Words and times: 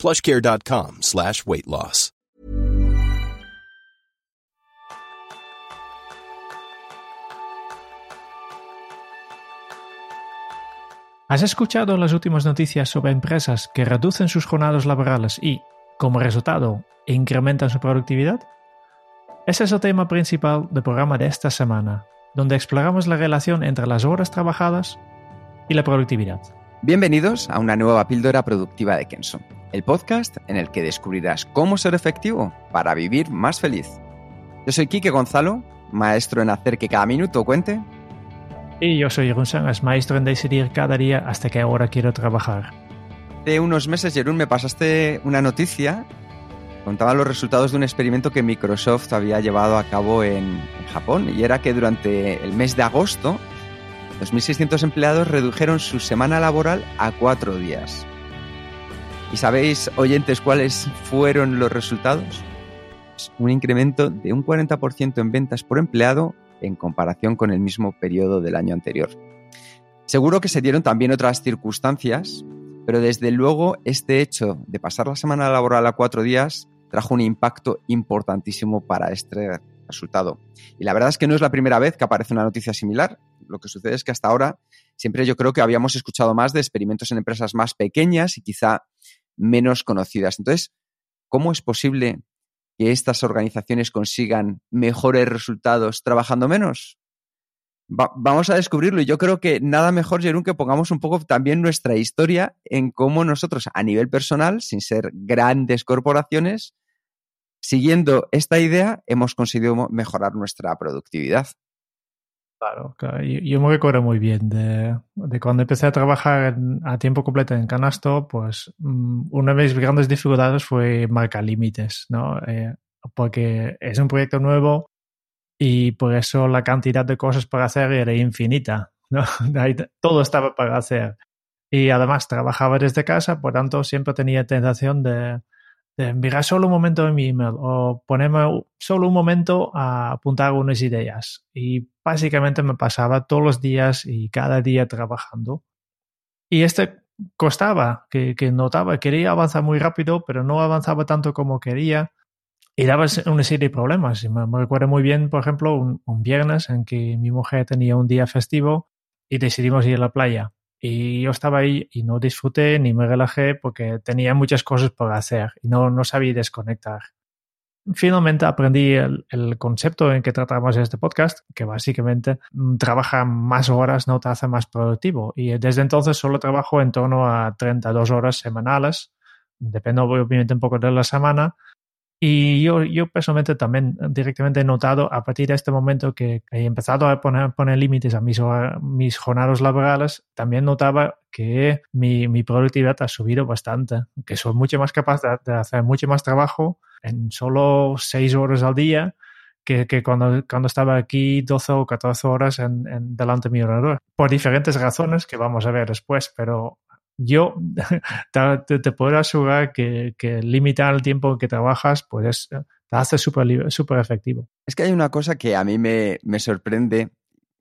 plushcare.com 0.00 1.02
slash 1.02 1.42
weight 1.46 1.66
loss. 1.66 2.12
¿Has 11.30 11.42
escuchado 11.42 11.96
las 11.96 12.12
últimas 12.12 12.44
noticias 12.44 12.88
sobre 12.88 13.12
empresas 13.12 13.70
que 13.72 13.84
reducen 13.84 14.28
sus 14.28 14.46
jornadas 14.46 14.84
laborales 14.84 15.38
y, 15.40 15.62
como 15.96 16.18
resultado, 16.18 16.82
incrementan 17.06 17.70
su 17.70 17.78
productividad? 17.78 18.40
Ese 19.46 19.62
es 19.62 19.70
el 19.70 19.78
tema 19.78 20.08
principal 20.08 20.66
del 20.72 20.82
programa 20.82 21.18
de 21.18 21.26
esta 21.26 21.50
semana, 21.50 22.04
donde 22.34 22.56
exploramos 22.56 23.06
la 23.06 23.16
relación 23.16 23.62
entre 23.62 23.86
las 23.86 24.04
horas 24.04 24.32
trabajadas 24.32 24.98
y 25.68 25.74
la 25.74 25.84
productividad. 25.84 26.40
Bienvenidos 26.82 27.50
a 27.50 27.58
una 27.58 27.76
nueva 27.76 28.08
píldora 28.08 28.42
productiva 28.42 28.96
de 28.96 29.04
Kenso, 29.04 29.38
el 29.70 29.82
podcast 29.82 30.38
en 30.46 30.56
el 30.56 30.70
que 30.70 30.80
descubrirás 30.80 31.44
cómo 31.44 31.76
ser 31.76 31.94
efectivo 31.94 32.54
para 32.72 32.94
vivir 32.94 33.28
más 33.28 33.60
feliz. 33.60 33.86
Yo 34.64 34.72
soy 34.72 34.86
Quique 34.86 35.10
Gonzalo, 35.10 35.62
maestro 35.92 36.40
en 36.40 36.48
hacer 36.48 36.78
que 36.78 36.88
cada 36.88 37.04
minuto 37.04 37.44
cuente. 37.44 37.82
Y 38.80 38.96
yo 38.96 39.10
soy 39.10 39.26
Jeroen 39.26 39.44
Sangas, 39.44 39.82
maestro 39.82 40.16
en 40.16 40.24
decidir 40.24 40.70
cada 40.72 40.96
día 40.96 41.18
hasta 41.18 41.50
qué 41.50 41.62
hora 41.64 41.88
quiero 41.88 42.14
trabajar. 42.14 42.70
Hace 43.42 43.60
unos 43.60 43.86
meses, 43.86 44.14
Jerún, 44.14 44.36
me 44.36 44.46
pasaste 44.46 45.20
una 45.24 45.42
noticia. 45.42 46.06
Contaba 46.86 47.12
los 47.12 47.26
resultados 47.26 47.72
de 47.72 47.76
un 47.76 47.82
experimento 47.82 48.30
que 48.30 48.42
Microsoft 48.42 49.12
había 49.12 49.38
llevado 49.40 49.76
a 49.76 49.84
cabo 49.84 50.24
en, 50.24 50.44
en 50.44 50.86
Japón 50.90 51.28
y 51.28 51.44
era 51.44 51.60
que 51.60 51.74
durante 51.74 52.42
el 52.42 52.54
mes 52.54 52.74
de 52.74 52.84
agosto 52.84 53.38
2.600 54.20 54.82
empleados 54.82 55.28
redujeron 55.28 55.80
su 55.80 55.98
semana 55.98 56.40
laboral 56.40 56.84
a 56.98 57.10
cuatro 57.10 57.56
días. 57.56 58.06
¿Y 59.32 59.38
sabéis, 59.38 59.90
oyentes, 59.96 60.40
cuáles 60.40 60.88
fueron 61.04 61.58
los 61.58 61.72
resultados? 61.72 62.44
Un 63.38 63.50
incremento 63.50 64.10
de 64.10 64.32
un 64.32 64.44
40% 64.44 65.18
en 65.18 65.32
ventas 65.32 65.62
por 65.62 65.78
empleado 65.78 66.34
en 66.60 66.76
comparación 66.76 67.36
con 67.36 67.50
el 67.50 67.60
mismo 67.60 67.98
periodo 67.98 68.40
del 68.40 68.56
año 68.56 68.74
anterior. 68.74 69.10
Seguro 70.04 70.40
que 70.40 70.48
se 70.48 70.60
dieron 70.60 70.82
también 70.82 71.12
otras 71.12 71.42
circunstancias, 71.42 72.44
pero 72.84 73.00
desde 73.00 73.30
luego 73.30 73.78
este 73.84 74.20
hecho 74.20 74.58
de 74.66 74.80
pasar 74.80 75.06
la 75.06 75.16
semana 75.16 75.48
laboral 75.48 75.86
a 75.86 75.92
cuatro 75.92 76.22
días 76.22 76.68
trajo 76.90 77.14
un 77.14 77.20
impacto 77.20 77.78
importantísimo 77.86 78.80
para 78.80 79.12
este 79.12 79.60
resultado. 79.86 80.38
Y 80.78 80.84
la 80.84 80.92
verdad 80.92 81.08
es 81.08 81.18
que 81.18 81.28
no 81.28 81.34
es 81.34 81.40
la 81.40 81.50
primera 81.50 81.78
vez 81.78 81.96
que 81.96 82.04
aparece 82.04 82.34
una 82.34 82.42
noticia 82.42 82.74
similar. 82.74 83.18
Lo 83.48 83.58
que 83.58 83.68
sucede 83.68 83.94
es 83.94 84.04
que 84.04 84.12
hasta 84.12 84.28
ahora 84.28 84.58
siempre 84.96 85.26
yo 85.26 85.36
creo 85.36 85.52
que 85.52 85.60
habíamos 85.60 85.96
escuchado 85.96 86.34
más 86.34 86.52
de 86.52 86.60
experimentos 86.60 87.10
en 87.10 87.18
empresas 87.18 87.54
más 87.54 87.74
pequeñas 87.74 88.38
y 88.38 88.42
quizá 88.42 88.84
menos 89.36 89.84
conocidas. 89.84 90.38
Entonces, 90.38 90.72
¿cómo 91.28 91.52
es 91.52 91.62
posible 91.62 92.20
que 92.78 92.92
estas 92.92 93.22
organizaciones 93.22 93.90
consigan 93.90 94.60
mejores 94.70 95.28
resultados 95.28 96.02
trabajando 96.02 96.48
menos? 96.48 97.00
vamos 97.90 98.50
a 98.50 98.54
descubrirlo 98.54 99.00
y 99.00 99.04
yo 99.04 99.18
creo 99.18 99.40
que 99.40 99.60
nada 99.60 99.90
mejor, 99.90 100.22
Jerún, 100.22 100.44
que 100.44 100.54
pongamos 100.54 100.90
un 100.92 101.00
poco 101.00 101.20
también 101.20 101.60
nuestra 101.60 101.96
historia 101.96 102.56
en 102.64 102.92
cómo 102.92 103.24
nosotros 103.24 103.68
a 103.74 103.82
nivel 103.82 104.08
personal, 104.08 104.62
sin 104.62 104.80
ser 104.80 105.10
grandes 105.12 105.84
corporaciones, 105.84 106.74
siguiendo 107.60 108.28
esta 108.30 108.60
idea, 108.60 109.02
hemos 109.06 109.34
conseguido 109.34 109.88
mejorar 109.90 110.34
nuestra 110.34 110.76
productividad. 110.78 111.48
Claro, 112.60 112.94
Yo, 113.22 113.58
me 113.58 113.70
recuerdo 113.70 114.02
muy 114.02 114.18
bien 114.18 114.50
de, 114.50 114.94
cuando 115.40 115.62
empecé 115.62 115.86
a 115.86 115.92
trabajar 115.92 116.58
a 116.84 116.98
tiempo 116.98 117.24
completo 117.24 117.54
en 117.54 117.66
Canasto, 117.66 118.28
pues 118.28 118.74
mm, 118.76 119.28
una 119.30 119.54
de 119.54 119.62
mis 119.62 119.72
grandes 119.72 120.08
dificultades 120.08 120.62
fue 120.62 121.06
marcar 121.08 121.42
límites, 121.42 122.04
¿no? 122.10 122.38
Eh, 122.46 122.74
porque 123.14 123.78
es 123.80 123.98
un 123.98 124.08
proyecto 124.08 124.40
nuevo 124.40 124.90
y 125.58 125.92
por 125.92 126.14
eso 126.14 126.48
la 126.48 126.62
cantidad 126.62 127.06
de 127.06 127.16
cosas 127.16 127.46
para 127.46 127.64
hacer 127.64 127.92
era 127.92 128.12
infinita, 128.12 128.92
¿no? 129.08 129.24
Todo 130.02 130.20
estaba 130.20 130.54
para 130.54 130.76
hacer. 130.76 131.16
Y 131.70 131.88
además 131.88 132.28
trabajaba 132.28 132.78
desde 132.78 133.04
casa, 133.04 133.40
por 133.40 133.54
tanto 133.54 133.84
siempre 133.84 134.12
tenía 134.12 134.46
tentación 134.46 135.02
de, 135.02 135.40
de 135.96 136.42
solo 136.42 136.66
un 136.66 136.72
momento 136.72 137.06
en 137.06 137.14
mi 137.14 137.28
email 137.28 137.54
o 137.58 138.02
ponerme 138.06 138.64
solo 138.78 139.08
un 139.08 139.14
momento 139.14 139.70
a 139.74 140.12
apuntar 140.12 140.52
unas 140.52 140.80
ideas. 140.82 141.46
Y 141.52 141.90
básicamente 142.04 142.62
me 142.62 142.74
pasaba 142.74 143.26
todos 143.26 143.42
los 143.42 143.60
días 143.60 144.06
y 144.06 144.30
cada 144.30 144.62
día 144.62 144.88
trabajando. 144.88 145.64
Y 146.48 146.62
este 146.62 147.00
costaba, 147.36 148.06
que, 148.10 148.34
notaba, 148.52 148.98
quería 148.98 149.32
avanzar 149.32 149.62
muy 149.62 149.78
rápido, 149.78 150.24
pero 150.24 150.42
no 150.42 150.60
avanzaba 150.60 151.04
tanto 151.06 151.34
como 151.34 151.60
quería. 151.60 152.12
Y 152.76 152.86
daba 152.86 153.06
una 153.26 153.44
serie 153.44 153.68
de 153.68 153.74
problemas. 153.74 154.24
Me, 154.24 154.46
me 154.46 154.58
recuerdo 154.58 154.88
muy 154.88 155.02
bien, 155.02 155.28
por 155.28 155.40
ejemplo, 155.40 156.00
un 156.04 156.22
viernes 156.22 156.70
en 156.70 156.84
que 156.84 157.18
mi 157.18 157.30
mujer 157.30 157.66
tenía 157.66 157.96
un 157.96 158.06
día 158.06 158.26
festivo 158.26 158.88
y 159.28 159.38
decidimos 159.38 159.86
ir 159.86 159.96
a 159.96 160.00
la 160.00 160.12
playa. 160.12 160.52
Y 160.80 161.22
yo 161.22 161.30
estaba 161.30 161.58
ahí 161.58 161.88
y 161.92 162.02
no 162.02 162.18
disfruté 162.18 162.78
ni 162.78 162.94
me 162.94 163.06
relajé 163.06 163.54
porque 163.54 163.98
tenía 164.02 164.32
muchas 164.34 164.64
cosas 164.64 164.90
por 164.90 165.12
hacer 165.12 165.52
y 165.62 165.68
no, 165.68 165.90
no 165.90 166.04
sabía 166.04 166.32
desconectar. 166.32 167.00
Finalmente 167.94 168.46
aprendí 168.46 168.92
el, 168.92 169.26
el, 169.30 169.58
concepto 169.58 170.12
en 170.12 170.22
que 170.22 170.32
tratamos 170.32 170.76
este 170.76 170.98
podcast, 170.98 171.40
que 171.54 171.64
básicamente 171.64 172.38
mm, 172.52 172.76
trabaja 172.76 173.24
más 173.24 173.68
horas 173.68 174.06
no 174.06 174.20
te 174.20 174.28
hace 174.28 174.48
más 174.48 174.66
productivo. 174.66 175.32
Y 175.36 175.58
desde 175.58 175.82
entonces 175.82 176.16
solo 176.16 176.38
trabajo 176.38 176.80
en 176.80 176.92
torno 176.92 177.26
a 177.26 177.54
32 177.56 178.10
horas 178.10 178.36
semanales, 178.36 179.12
depende 179.58 180.02
obviamente 180.02 180.54
un 180.54 180.60
poco 180.60 180.78
de 180.78 180.90
la 180.90 181.04
semana, 181.04 181.56
y 182.22 182.62
yo, 182.62 182.84
yo 182.84 183.06
personalmente 183.06 183.54
también 183.54 183.96
directamente 184.10 184.60
he 184.60 184.64
notado 184.64 185.10
a 185.10 185.24
partir 185.24 185.48
de 185.48 185.54
este 185.54 185.70
momento 185.70 186.14
que 186.14 186.42
he 186.50 186.66
empezado 186.66 187.08
a 187.08 187.18
poner, 187.18 187.52
poner 187.52 187.78
límites 187.78 188.14
a 188.14 188.20
mis, 188.20 188.38
mis 188.82 189.16
jornadas 189.16 189.62
laborales, 189.62 190.22
también 190.34 190.66
notaba 190.66 191.18
que 191.30 191.80
mi, 191.92 192.28
mi, 192.28 192.42
productividad 192.42 192.96
ha 193.00 193.08
subido 193.08 193.46
bastante, 193.46 194.02
que 194.26 194.36
soy 194.36 194.52
mucho 194.52 194.78
más 194.78 194.92
capaz 194.92 195.22
de, 195.22 195.38
de, 195.46 195.54
hacer 195.58 195.82
mucho 195.82 196.06
más 196.08 196.22
trabajo 196.22 196.78
en 197.02 197.30
solo 197.30 197.94
seis 197.96 198.34
horas 198.34 198.62
al 198.62 198.74
día 198.74 199.14
que, 199.64 199.86
que 199.86 200.02
cuando, 200.02 200.44
cuando 200.46 200.66
estaba 200.66 200.96
aquí 200.96 201.40
12 201.40 201.72
o 201.72 201.86
14 201.86 202.26
horas 202.26 202.58
en, 202.58 202.86
en 202.86 203.16
delante 203.16 203.48
de 203.48 203.52
mi 203.54 203.62
ordenador, 203.62 203.98
por 204.14 204.28
diferentes 204.28 204.78
razones 204.78 205.26
que 205.26 205.38
vamos 205.38 205.66
a 205.66 205.70
ver 205.70 205.88
después, 205.88 206.32
pero 206.36 206.78
yo 207.22 207.54
te, 208.66 208.92
puedo 208.92 209.18
asegurar 209.18 209.72
que, 209.72 210.14
que, 210.16 210.40
limitar 210.42 210.94
el 210.94 211.02
tiempo 211.02 211.36
que 211.36 211.48
trabajas 211.48 212.02
pues 212.08 212.48
te 212.48 212.96
hace 212.96 213.18
súper 213.18 213.70
super 213.70 213.98
efectivo. 213.98 214.48
Es 214.66 214.74
que 214.74 214.84
hay 214.84 214.92
una 214.92 215.10
cosa 215.10 215.36
que 215.36 215.54
a 215.54 215.62
mí 215.62 215.78
me, 215.78 216.18
me, 216.22 216.40
sorprende. 216.40 217.10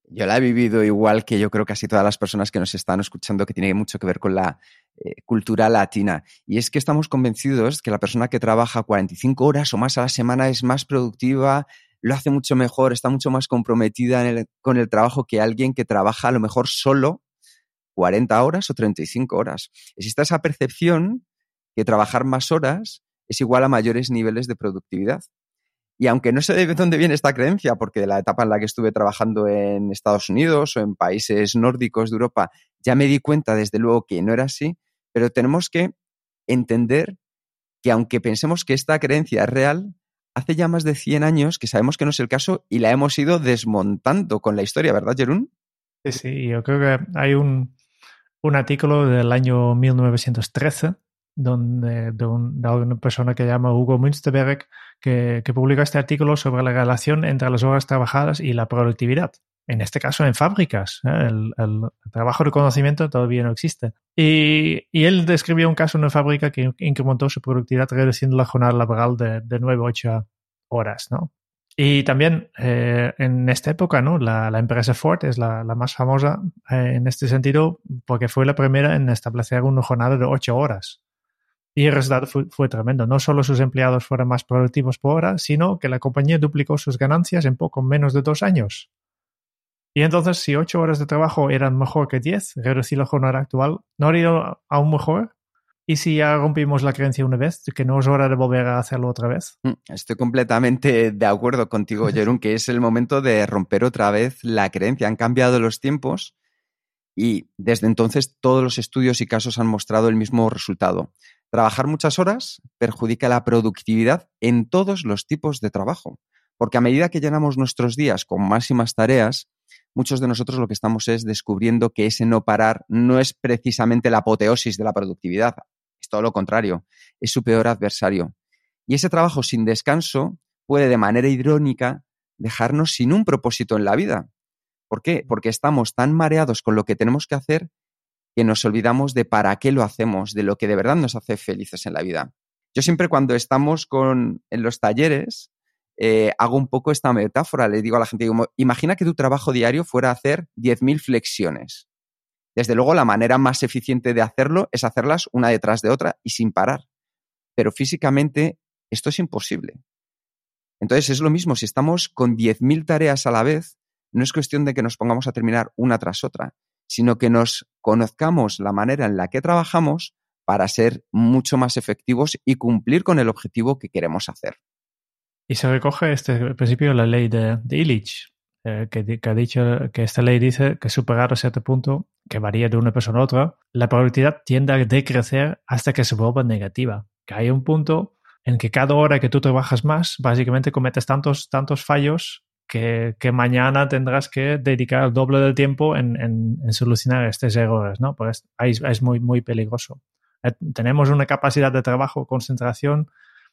Yo 0.06 0.26
la 0.26 0.38
he 0.38 0.40
vivido 0.40 0.84
igual 0.84 1.26
que 1.26 1.38
yo 1.38 1.52
creo 1.52 1.66
casi 1.66 1.88
todas 1.88 2.06
las 2.06 2.18
personas 2.18 2.52
que 2.52 2.60
nos 2.60 2.74
están 2.74 3.00
escuchando, 3.00 3.46
que 3.46 3.54
tiene 3.54 3.74
mucho 3.74 4.00
que 4.00 4.08
ver 4.08 4.20
con 4.20 4.34
la 4.34 4.58
eh, 4.98 5.16
cultura 5.26 5.70
latina. 5.70 6.24
Y 6.48 6.58
es 6.58 6.72
que 6.72 6.80
estamos 6.80 7.10
convencidos 7.10 7.82
que 7.82 7.92
la 7.92 8.00
persona 8.00 8.30
que 8.30 8.40
trabaja 8.40 8.82
45 8.82 9.46
horas 9.46 9.74
o 9.74 9.78
más 9.78 9.98
a 9.98 10.02
la 10.02 10.10
semana 10.10 10.48
es 10.48 10.64
más 10.64 10.86
productiva, 10.86 11.68
lo 12.02 12.16
hace 12.16 12.30
mucho 12.32 12.56
mejor, 12.56 12.94
está 12.94 13.10
mucho 13.10 13.30
más 13.30 13.48
comprometida 13.48 14.28
el, 14.28 14.48
con 14.62 14.78
el 14.78 14.90
trabajo 14.90 15.26
que 15.26 15.42
alguien 15.42 15.74
que 15.74 15.86
trabaja 15.86 16.30
a 16.30 16.32
lo 16.32 16.40
mejor 16.40 16.68
solo 16.68 17.22
40 18.00 18.42
horas 18.42 18.70
o 18.70 18.74
35 18.74 19.36
horas. 19.36 19.72
Existe 19.98 20.22
esa 20.22 20.40
percepción 20.40 21.26
que 21.76 21.84
trabajar 21.84 22.24
más 22.24 22.50
horas 22.50 23.04
es 23.28 23.42
igual 23.42 23.66
a 23.66 23.68
mayores 23.68 24.10
niveles 24.10 24.48
de 24.48 24.56
productividad. 24.56 25.20
Y 25.98 26.08
aunque 26.08 26.32
no 26.32 26.42
sé 26.42 26.54
de 26.54 26.74
dónde 26.76 26.96
viene 26.96 27.14
esta 27.14 27.34
creencia, 27.34 27.76
porque 27.76 28.00
de 28.00 28.08
la 28.08 28.20
etapa 28.20 28.44
en 28.44 28.50
la 28.52 28.60
que 28.60 28.64
estuve 28.64 28.94
trabajando 28.94 29.48
en 29.48 29.92
Estados 29.92 30.30
Unidos 30.30 30.78
o 30.78 30.80
en 30.80 30.96
países 30.96 31.58
nórdicos 31.58 32.10
de 32.10 32.16
Europa, 32.16 32.52
ya 32.82 32.96
me 32.96 33.06
di 33.06 33.20
cuenta 33.20 33.54
desde 33.54 33.80
luego 33.80 34.06
que 34.08 34.22
no 34.22 34.32
era 34.32 34.46
así, 34.46 34.78
pero 35.12 35.30
tenemos 35.30 35.70
que 35.70 35.92
entender 36.48 37.18
que 37.84 37.92
aunque 37.92 38.22
pensemos 38.22 38.64
que 38.64 38.76
esta 38.76 38.98
creencia 39.00 39.44
es 39.44 39.50
real, 39.50 39.94
hace 40.36 40.56
ya 40.56 40.70
más 40.70 40.86
de 40.86 40.96
100 40.96 41.24
años 41.26 41.60
que 41.60 41.68
sabemos 41.68 41.98
que 41.98 42.06
no 42.06 42.12
es 42.12 42.20
el 42.22 42.30
caso 42.30 42.66
y 42.70 42.80
la 42.80 42.92
hemos 42.92 43.20
ido 43.20 43.40
desmontando 43.40 44.40
con 44.40 44.56
la 44.56 44.62
historia, 44.62 44.94
¿verdad, 44.94 45.16
Jerún? 45.18 45.52
Sí, 46.06 46.14
sí, 46.14 46.48
yo 46.48 46.64
creo 46.64 46.80
que 46.80 47.06
hay 47.20 47.34
un, 47.34 47.76
un 48.42 48.56
artículo 48.56 49.06
del 49.06 49.32
año 49.32 49.76
1913 49.76 50.96
donde, 51.36 52.12
de, 52.12 52.26
una 52.26 52.96
persona 52.98 53.34
que 53.34 53.46
llama 53.46 53.74
Hugo 53.74 53.98
Münsterberg, 53.98 54.68
que, 55.00 55.42
que 55.46 55.54
publica 55.54 55.84
este 55.84 55.98
artículo 55.98 56.36
sobre 56.36 56.64
la 56.64 56.74
relación 56.74 57.24
entre 57.24 57.50
las 57.50 57.64
horas 57.64 57.88
trabajadas 57.88 58.42
y 58.42 58.52
la 58.52 58.68
productividad 58.68 59.32
en 59.70 59.82
este 59.82 60.00
caso 60.00 60.26
en 60.26 60.34
fábricas. 60.34 61.00
¿eh? 61.06 61.30
El, 61.30 61.82
trabajo 62.12 62.44
de 62.44 62.52
conocimiento 62.52 63.10
todavía 63.10 63.44
no 63.44 63.52
existe. 63.52 63.94
Y, 64.16 64.88
él 64.92 65.26
describió 65.26 65.70
un 65.70 65.76
caso 65.76 65.98
en 65.98 66.04
una 66.04 66.10
fábrica 66.10 66.52
que 66.52 66.74
incrementó 66.80 67.30
su 67.30 67.40
productividad 67.40 67.88
reduciendo 67.92 68.36
la 68.36 68.46
jornada 68.46 68.74
laboral 68.74 69.16
de, 69.16 69.42
de 69.42 69.60
9 69.60 69.82
a 69.82 69.86
8 69.86 70.28
horas. 70.70 71.08
¿no? 71.12 71.32
Y 71.76 72.04
también 72.04 72.52
eh, 72.58 73.14
en 73.18 73.48
esta 73.48 73.72
época, 73.72 74.02
¿no? 74.02 74.18
La, 74.18 74.50
empresa 74.60 74.94
Ford 74.94 75.24
es 75.24 75.38
la, 75.38 75.64
más 75.64 75.96
famosa 75.96 76.42
eh, 76.70 76.94
en 76.96 77.08
este 77.08 77.28
sentido 77.28 77.80
porque 78.06 78.28
fue 78.28 78.46
la 78.46 78.56
primera 78.56 78.96
en 78.96 79.10
establecer 79.10 79.64
una 79.64 79.82
jornada 79.82 80.18
de 80.18 80.26
8 80.26 80.56
horas. 80.58 81.02
Y 81.74 81.86
el 81.86 81.94
resultado 81.94 82.28
fue, 82.50 82.68
tremendo. 82.68 83.08
No 83.08 83.20
solo 83.20 83.44
sus 83.44 83.60
empleados 83.60 84.06
fueron 84.06 84.28
más 84.28 84.44
productivos 84.44 84.98
por 84.98 85.16
hora, 85.16 85.38
sino 85.38 85.80
que 85.80 85.88
la 85.88 86.00
compañía 86.00 86.38
duplicó 86.38 86.78
sus 86.78 86.98
ganancias 86.98 87.46
en 87.46 87.56
poco 87.56 87.82
menos 87.82 88.12
de 88.12 88.22
dos 88.22 88.44
años. 88.44 88.92
Y 89.94 90.02
entonces, 90.02 90.38
si 90.38 90.56
ocho 90.56 90.82
horas 90.82 91.00
de 91.00 91.06
trabajo 91.06 91.50
eran 91.50 91.78
mejor 91.78 92.08
que 92.08 92.20
diez, 92.20 92.54
reducir 92.56 92.98
la 92.98 93.06
jornada 93.06 93.40
actual, 93.40 93.80
¿no 93.98 94.08
haría 94.08 94.58
aún 94.68 94.92
mejor? 94.92 95.36
¿Y 95.90 95.96
si 95.96 96.18
ya 96.18 96.38
rompimos 96.38 96.84
la 96.84 96.94
creencia 96.94 97.26
una 97.26 97.36
vez, 97.36 97.64
que 97.74 97.84
no 97.84 98.00
es 98.00 98.06
hora 98.06 98.30
de 98.30 98.36
volver 98.36 98.68
a 98.68 98.78
hacerlo 98.78 99.08
otra 99.08 99.28
vez? 99.28 99.58
Mm, 99.64 99.72
estoy 99.92 100.18
completamente 100.18 101.12
de 101.12 101.26
acuerdo 101.26 101.68
contigo, 101.68 102.10
Jerón, 102.14 102.38
que 102.38 102.54
es 102.54 102.70
el 102.70 102.80
momento 102.80 103.24
de 103.24 103.48
romper 103.48 103.84
otra 103.84 104.12
vez 104.12 104.44
la 104.44 104.70
creencia. 104.70 105.08
Han 105.08 105.16
cambiado 105.16 105.60
los 105.60 105.80
tiempos 105.80 106.36
y 107.16 107.50
desde 107.58 107.88
entonces 107.88 108.38
todos 108.40 108.64
los 108.64 108.78
estudios 108.78 109.20
y 109.22 109.26
casos 109.26 109.58
han 109.58 109.66
mostrado 109.66 110.10
el 110.10 110.16
mismo 110.16 110.48
resultado. 110.52 111.12
Trabajar 111.50 111.88
muchas 111.88 112.20
horas 112.20 112.62
perjudica 112.78 113.28
la 113.28 113.44
productividad 113.44 114.30
en 114.42 114.70
todos 114.70 115.06
los 115.06 115.26
tipos 115.26 115.60
de 115.60 115.72
trabajo, 115.72 116.20
porque 116.58 116.78
a 116.78 116.82
medida 116.82 117.10
que 117.10 117.20
llenamos 117.20 117.58
nuestros 117.58 117.96
días 117.96 118.26
con 118.26 118.48
máximas 118.48 118.94
tareas, 118.94 119.50
muchos 119.96 120.20
de 120.20 120.28
nosotros 120.28 120.60
lo 120.60 120.68
que 120.68 120.76
estamos 120.76 121.08
es 121.08 121.24
descubriendo 121.24 121.90
que 121.90 122.06
ese 122.06 122.28
no 122.28 122.46
parar 122.46 122.86
no 122.90 123.20
es 123.20 123.34
precisamente 123.34 124.12
la 124.12 124.20
apoteosis 124.20 124.78
de 124.78 124.84
la 124.84 124.94
productividad, 124.94 125.56
todo 126.10 126.22
lo 126.22 126.32
contrario, 126.32 126.86
es 127.20 127.32
su 127.32 127.44
peor 127.44 127.68
adversario. 127.68 128.36
Y 128.86 128.96
ese 128.96 129.10
trabajo 129.10 129.44
sin 129.44 129.66
descanso 129.66 130.38
puede 130.66 130.90
de 130.90 130.98
manera 130.98 131.28
irónica 131.28 132.04
dejarnos 132.38 132.94
sin 132.94 133.14
un 133.14 133.26
propósito 133.26 133.78
en 133.78 133.86
la 133.86 133.96
vida. 133.96 134.30
¿Por 134.88 135.02
qué? 135.02 135.24
Porque 135.28 135.50
estamos 135.50 135.94
tan 135.94 136.14
mareados 136.14 136.62
con 136.62 136.76
lo 136.76 136.84
que 136.84 136.96
tenemos 136.96 137.28
que 137.28 137.36
hacer 137.36 137.70
que 138.36 138.44
nos 138.44 138.64
olvidamos 138.64 139.14
de 139.14 139.26
para 139.26 139.56
qué 139.58 139.72
lo 139.72 139.84
hacemos, 139.84 140.34
de 140.34 140.44
lo 140.44 140.58
que 140.58 140.68
de 140.68 140.76
verdad 140.76 140.96
nos 140.96 141.16
hace 141.16 141.36
felices 141.36 141.86
en 141.86 141.94
la 141.94 142.02
vida. 142.02 142.32
Yo 142.74 142.82
siempre 142.82 143.10
cuando 143.10 143.36
estamos 143.36 143.86
con, 143.86 144.44
en 144.50 144.62
los 144.64 144.80
talleres 144.80 145.52
eh, 146.02 146.32
hago 146.38 146.56
un 146.56 146.70
poco 146.70 146.92
esta 146.92 147.12
metáfora. 147.12 147.68
Le 147.68 147.82
digo 147.82 147.98
a 147.98 148.00
la 148.00 148.06
gente, 148.06 148.30
imagina 148.56 148.96
que 148.96 149.04
tu 149.04 149.14
trabajo 149.14 149.52
diario 149.52 149.84
fuera 149.84 150.12
hacer 150.12 150.48
10.000 150.56 151.02
flexiones. 151.02 151.89
Desde 152.60 152.76
luego, 152.76 152.94
la 152.94 153.06
manera 153.06 153.38
más 153.38 153.64
eficiente 153.64 154.14
de 154.14 154.22
hacerlo 154.22 154.68
es 154.74 154.84
hacerlas 154.84 155.30
una 155.32 155.48
detrás 155.48 155.82
de 155.82 155.92
otra 155.92 156.20
y 156.24 156.32
sin 156.32 156.52
parar. 156.52 156.90
Pero 157.56 157.72
físicamente 157.72 158.60
esto 158.92 159.08
es 159.08 159.20
imposible. 159.20 159.76
Entonces 160.82 161.10
es 161.10 161.22
lo 161.22 161.30
mismo, 161.30 161.56
si 161.56 161.64
estamos 161.64 162.10
con 162.10 162.36
10.000 162.36 162.86
tareas 162.86 163.26
a 163.26 163.32
la 163.32 163.44
vez, 163.44 163.78
no 164.12 164.26
es 164.26 164.34
cuestión 164.34 164.66
de 164.66 164.74
que 164.74 164.84
nos 164.84 164.98
pongamos 164.98 165.26
a 165.28 165.32
terminar 165.32 165.72
una 165.78 166.00
tras 166.00 166.26
otra, 166.26 166.54
sino 166.86 167.18
que 167.18 167.30
nos 167.30 167.66
conozcamos 167.80 168.60
la 168.60 168.74
manera 168.74 169.06
en 169.06 169.16
la 169.16 169.30
que 169.30 169.40
trabajamos 169.40 170.14
para 170.44 170.68
ser 170.68 171.06
mucho 171.14 171.56
más 171.56 171.78
efectivos 171.78 172.38
y 172.44 172.56
cumplir 172.56 173.06
con 173.06 173.20
el 173.20 173.30
objetivo 173.30 173.80
que 173.80 173.88
queremos 173.88 174.28
hacer. 174.28 174.58
Y 175.48 175.56
se 175.56 175.72
recoge 175.72 176.12
este 176.12 176.56
principio 176.56 176.94
la 176.94 177.06
ley 177.06 177.30
de, 177.30 177.58
Illich, 177.70 178.28
eh, 178.66 178.88
que, 178.92 179.20
ha 179.30 179.34
dicho 179.34 179.90
que 179.94 180.04
esta 180.04 180.22
ley 180.22 180.40
dice 180.40 180.78
que 180.80 180.90
superar 180.90 181.32
a 181.32 181.36
cierto 181.36 181.62
punto, 181.62 182.08
que 182.30 182.40
varía 182.40 182.70
de 182.70 182.78
una 182.78 182.92
persona 182.92 183.20
a 183.20 183.24
otra, 183.24 183.56
la 183.72 183.88
probabilidad 183.88 184.42
tiende 184.46 184.74
a 184.74 184.78
decrecer 184.78 185.62
hasta 185.66 185.94
que 185.94 186.04
se 186.04 186.16
vuelva 186.16 186.44
negativa. 186.44 187.06
Que 187.26 187.36
hay 187.36 187.50
un 187.50 187.64
punto 187.64 188.16
en 188.44 188.58
que 188.58 188.72
cada 188.72 188.96
hora 188.96 189.20
que 189.20 189.30
tú 189.30 189.42
trabajas 189.42 189.86
más, 189.86 190.16
básicamente 190.20 190.72
cometes 190.72 191.06
tantos, 191.06 191.50
tantos 191.50 191.86
fallos 191.86 192.44
que, 192.68 193.16
mañana 193.34 193.88
tendrás 193.88 194.30
que 194.30 194.58
dedicar 194.58 195.06
el 195.06 195.14
doble 195.14 195.40
del 195.40 195.56
tiempo 195.56 195.96
en, 195.96 196.60
solucionar 196.72 197.26
estos 197.28 197.56
errores, 197.56 198.00
¿no? 198.00 198.16
Pues 198.16 198.46
es, 198.60 198.82
es 198.82 199.02
muy, 199.02 199.20
muy 199.20 199.42
peligroso. 199.42 200.02
Eh, 200.44 200.52
tenemos 200.74 201.10
una 201.10 201.26
capacidad 201.26 201.72
de 201.72 201.82
trabajo, 201.82 202.28
concentración, 202.28 203.10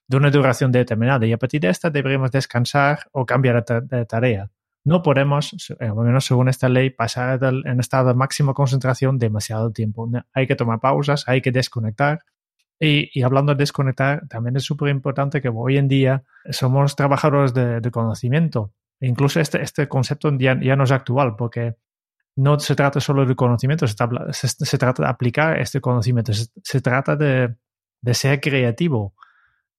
de 0.08 0.17
una 0.17 0.31
duración 0.31 0.70
determinada 0.70 1.26
y 1.26 1.32
a 1.32 1.38
partir 1.38 1.61
de 1.61 1.69
esta 1.69 1.91
deberíamos 1.91 2.31
descansar 2.31 3.08
o 3.12 3.26
cambiar 3.26 3.64
de 3.64 4.05
tarea. 4.06 4.50
No 4.86 5.02
podemos, 5.02 5.52
eh, 5.80 5.84
al 5.84 5.96
menos 5.96 6.26
según 6.26 6.48
esta 6.48 6.68
ley, 6.68 6.90
pasar 6.90 7.42
en 7.42 7.80
estado 7.80 8.06
de 8.06 8.14
máxima 8.14 8.54
concentración 8.54 9.18
demasiado 9.18 9.72
tiempo. 9.72 10.08
Hay 10.32 10.46
que 10.46 10.54
tomar 10.54 10.78
pausas, 10.78 11.24
hay 11.26 11.42
que 11.42 11.50
desconectar. 11.50 12.20
Y, 12.78 13.20
hablando 13.22 13.52
de 13.52 13.58
desconectar, 13.58 14.28
también 14.28 14.54
es 14.54 14.62
súper 14.62 14.90
importante 14.90 15.42
que 15.42 15.48
hoy 15.48 15.76
en 15.76 15.88
día 15.88 16.22
somos 16.50 16.94
trabajadores 16.94 17.52
de, 17.52 17.90
conocimiento. 17.90 18.74
incluso 19.00 19.40
este, 19.40 19.60
este 19.60 19.88
concepto 19.88 20.30
ya, 20.38 20.54
no 20.54 20.84
es 20.84 20.92
actual 20.92 21.34
porque 21.34 21.74
no 22.36 22.56
se 22.60 22.76
trata 22.76 23.00
solo 23.00 23.26
de 23.26 23.34
conocimiento, 23.34 23.88
se, 23.88 24.78
trata 24.78 25.02
de 25.02 25.08
aplicar 25.08 25.58
este 25.58 25.80
conocimiento, 25.80 26.32
se, 26.32 26.80
trata 26.80 27.16
de 27.16 27.56
ser 28.14 28.40
creativo 28.40 29.16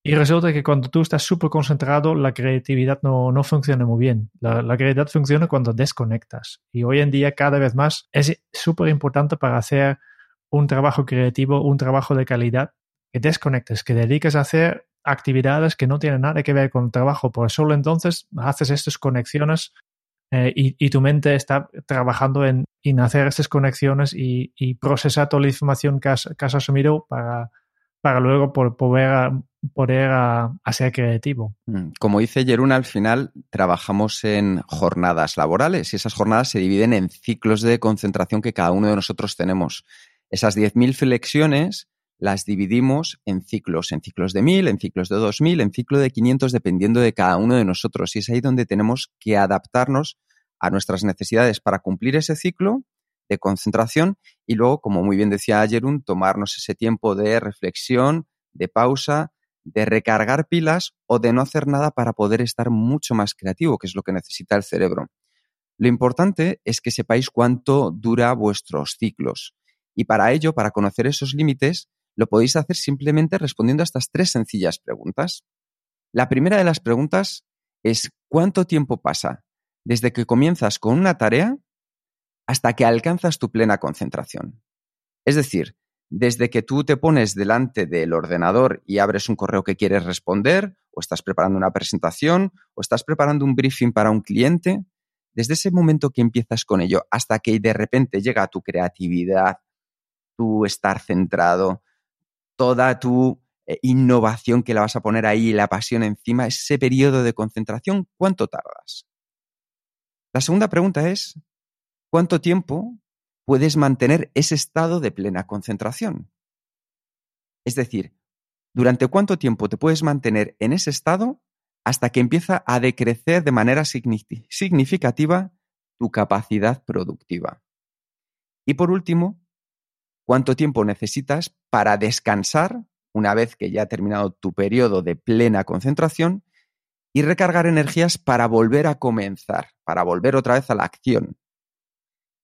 y 0.07 0.15
resulta 0.15 0.53
que 0.53 0.63
cuando 0.63 0.89
tú 0.89 1.01
estás 1.01 1.23
súper 1.23 1.49
concentrado, 1.49 2.15
la 2.15 2.33
creatividad 2.33 2.99
no, 3.01 3.31
no 3.31 3.43
funciona 3.43 3.85
muy 3.85 3.99
bien. 3.99 4.29
La, 4.39 4.61
la, 4.61 4.77
creatividad 4.77 5.07
funciona 5.07 5.47
cuando 5.47 5.73
desconectas. 5.73 6.61
Y 6.71 6.83
hoy 6.83 6.99
en 6.99 7.11
día, 7.11 7.33
cada 7.33 7.59
vez 7.59 7.75
más, 7.75 8.07
es 8.11 8.41
súper 8.53 8.87
importante 8.87 9.37
para 9.37 9.57
hacer 9.57 9.99
un 10.49 10.67
trabajo 10.67 11.05
creativo, 11.05 11.61
un 11.61 11.77
trabajo 11.77 12.15
de 12.15 12.25
calidad, 12.25 12.71
que 13.11 13.19
desconectes, 13.19 13.83
que 13.83 13.93
dediques 13.93 14.35
a 14.35 14.41
hacer 14.41 14.87
actividades 15.03 15.75
que 15.75 15.87
no 15.87 15.99
tienen 15.99 16.21
nada 16.21 16.43
que 16.43 16.53
ver 16.53 16.69
con 16.69 16.85
el 16.85 16.91
trabajo, 16.91 17.31
porque 17.31 17.53
solo 17.53 17.73
entonces 17.73 18.27
haces 18.37 18.69
estas 18.69 18.97
conexiones 18.97 19.73
eh, 20.31 20.51
y, 20.55 20.75
y, 20.77 20.89
tu 20.89 20.99
mente 20.99 21.35
está 21.35 21.69
trabajando 21.85 22.45
en, 22.45 22.65
en 22.83 22.99
hacer 22.99 23.27
estas 23.27 23.47
conexiones 23.47 24.13
y, 24.13 24.53
y, 24.57 24.75
procesar 24.75 25.29
toda 25.29 25.41
la 25.41 25.47
información 25.47 26.01
que 26.01 26.09
has, 26.09 26.29
que 26.37 26.45
has 26.45 26.53
asumido 26.53 27.05
para, 27.07 27.49
para 28.01 28.19
luego 28.19 28.51
poder 28.51 29.31
poder 29.73 30.11
a, 30.11 30.59
ser 30.71 30.91
creativo. 30.91 31.55
Mm, 31.65 31.89
como 31.99 32.19
dice 32.19 32.45
Jerún, 32.45 32.71
al 32.71 32.85
final 32.85 33.31
trabajamos 33.49 34.23
en 34.23 34.61
jornadas 34.67 35.37
laborales 35.37 35.93
y 35.93 35.95
esas 35.95 36.13
jornadas 36.13 36.49
se 36.49 36.59
dividen 36.59 36.93
en 36.93 37.09
ciclos 37.09 37.61
de 37.61 37.79
concentración 37.79 38.41
que 38.41 38.53
cada 38.53 38.71
uno 38.71 38.87
de 38.87 38.95
nosotros 38.95 39.35
tenemos. 39.35 39.85
Esas 40.29 40.55
10.000 40.57 40.93
flexiones 40.93 41.87
las 42.19 42.45
dividimos 42.45 43.19
en 43.25 43.43
ciclos, 43.43 43.91
en 43.91 44.01
ciclos 44.01 44.33
de 44.33 44.41
1.000, 44.41 44.69
en 44.69 44.79
ciclos 44.79 45.09
de 45.09 45.17
2.000, 45.17 45.61
en 45.61 45.71
ciclo 45.71 45.99
de 45.99 46.09
500, 46.09 46.51
dependiendo 46.51 46.99
de 46.99 47.13
cada 47.13 47.37
uno 47.37 47.55
de 47.55 47.65
nosotros. 47.65 48.15
Y 48.15 48.19
es 48.19 48.29
ahí 48.29 48.41
donde 48.41 48.65
tenemos 48.65 49.11
que 49.19 49.37
adaptarnos 49.37 50.17
a 50.59 50.69
nuestras 50.71 51.03
necesidades 51.03 51.59
para 51.59 51.79
cumplir 51.79 52.15
ese 52.15 52.35
ciclo 52.35 52.83
de 53.29 53.37
concentración 53.37 54.17
y 54.45 54.55
luego, 54.55 54.79
como 54.79 55.03
muy 55.03 55.17
bien 55.17 55.29
decía 55.29 55.67
Jerún, 55.67 56.01
tomarnos 56.01 56.57
ese 56.57 56.75
tiempo 56.75 57.13
de 57.13 57.39
reflexión, 57.39 58.25
de 58.53 58.67
pausa, 58.67 59.31
de 59.73 59.85
recargar 59.85 60.47
pilas 60.47 60.93
o 61.07 61.19
de 61.19 61.33
no 61.33 61.41
hacer 61.41 61.67
nada 61.67 61.91
para 61.91 62.13
poder 62.13 62.41
estar 62.41 62.69
mucho 62.69 63.15
más 63.15 63.33
creativo, 63.33 63.77
que 63.77 63.87
es 63.87 63.95
lo 63.95 64.03
que 64.03 64.13
necesita 64.13 64.55
el 64.55 64.63
cerebro. 64.63 65.07
Lo 65.77 65.87
importante 65.87 66.61
es 66.63 66.81
que 66.81 66.91
sepáis 66.91 67.29
cuánto 67.29 67.91
dura 67.91 68.33
vuestros 68.33 68.95
ciclos. 68.97 69.55
Y 69.95 70.05
para 70.05 70.31
ello, 70.31 70.53
para 70.53 70.71
conocer 70.71 71.05
esos 71.07 71.33
límites, 71.33 71.89
lo 72.15 72.27
podéis 72.27 72.55
hacer 72.55 72.75
simplemente 72.75 73.37
respondiendo 73.37 73.83
a 73.83 73.85
estas 73.85 74.09
tres 74.09 74.31
sencillas 74.31 74.79
preguntas. 74.79 75.43
La 76.13 76.29
primera 76.29 76.57
de 76.57 76.63
las 76.63 76.79
preguntas 76.79 77.45
es 77.83 78.09
¿cuánto 78.27 78.65
tiempo 78.65 79.01
pasa 79.01 79.43
desde 79.83 80.11
que 80.13 80.25
comienzas 80.25 80.79
con 80.79 80.97
una 80.97 81.17
tarea 81.17 81.57
hasta 82.47 82.73
que 82.73 82.85
alcanzas 82.85 83.37
tu 83.37 83.51
plena 83.51 83.77
concentración? 83.77 84.63
Es 85.25 85.35
decir, 85.35 85.75
desde 86.09 86.49
que 86.49 86.61
tú 86.61 86.83
te 86.83 86.97
pones 86.97 87.35
delante 87.35 87.85
del 87.85 88.13
ordenador 88.13 88.81
y 88.85 88.99
abres 88.99 89.29
un 89.29 89.35
correo 89.35 89.63
que 89.63 89.75
quieres 89.75 90.05
responder, 90.05 90.77
o 90.91 91.01
estás 91.01 91.21
preparando 91.21 91.57
una 91.57 91.71
presentación, 91.71 92.51
o 92.73 92.81
estás 92.81 93.03
preparando 93.03 93.45
un 93.45 93.55
briefing 93.55 93.91
para 93.91 94.09
un 94.09 94.21
cliente, 94.21 94.83
desde 95.33 95.53
ese 95.53 95.69
momento 95.69 96.09
que 96.09 96.21
empiezas 96.21 96.65
con 96.65 96.81
ello 96.81 97.05
hasta 97.11 97.39
que 97.39 97.59
de 97.59 97.73
repente 97.73 98.21
llega 98.21 98.47
tu 98.47 98.61
creatividad, 98.61 99.57
tu 100.35 100.65
estar 100.65 100.99
centrado, 100.99 101.83
toda 102.55 102.99
tu 102.99 103.39
eh, 103.67 103.77
innovación 103.81 104.63
que 104.63 104.73
la 104.73 104.81
vas 104.81 104.95
a 104.95 105.01
poner 105.01 105.25
ahí, 105.25 105.53
la 105.53 105.67
pasión 105.67 106.03
encima, 106.03 106.47
ese 106.47 106.79
periodo 106.79 107.21
de 107.21 107.33
concentración, 107.33 108.07
¿cuánto 108.17 108.47
tardas? 108.47 109.05
La 110.33 110.41
segunda 110.41 110.69
pregunta 110.69 111.07
es, 111.09 111.39
¿cuánto 112.09 112.41
tiempo 112.41 112.97
puedes 113.47 113.77
mantener 113.77 114.29
ese 114.33 114.55
estado 114.55 114.99
de 114.99 115.09
plena 115.09 115.47
concentración. 115.47 116.29
Es 117.65 117.75
decir, 117.75 118.13
durante 118.75 119.07
cuánto 119.07 119.39
tiempo 119.39 119.69
te 119.69 119.77
puedes 119.77 120.03
mantener 120.03 120.57
en 120.59 120.73
ese 120.73 120.89
estado 120.89 121.41
hasta 121.85 122.09
que 122.09 122.19
empieza 122.19 122.65
a 122.67 122.81
decrecer 122.81 123.45
de 123.45 123.53
manera 123.53 123.85
significativa 123.85 125.53
tu 125.97 126.11
capacidad 126.11 126.83
productiva. 126.83 127.63
Y 128.65 128.73
por 128.73 128.91
último, 128.91 129.41
cuánto 130.25 130.57
tiempo 130.57 130.83
necesitas 130.83 131.55
para 131.69 131.95
descansar 131.95 132.83
una 133.13 133.33
vez 133.33 133.55
que 133.55 133.71
ya 133.71 133.83
ha 133.83 133.85
terminado 133.85 134.31
tu 134.31 134.51
periodo 134.51 135.01
de 135.03 135.15
plena 135.15 135.63
concentración 135.63 136.43
y 137.13 137.21
recargar 137.21 137.65
energías 137.65 138.17
para 138.17 138.45
volver 138.45 138.87
a 138.87 138.99
comenzar, 138.99 139.69
para 139.85 140.03
volver 140.03 140.35
otra 140.35 140.55
vez 140.55 140.69
a 140.69 140.75
la 140.75 140.83
acción. 140.83 141.37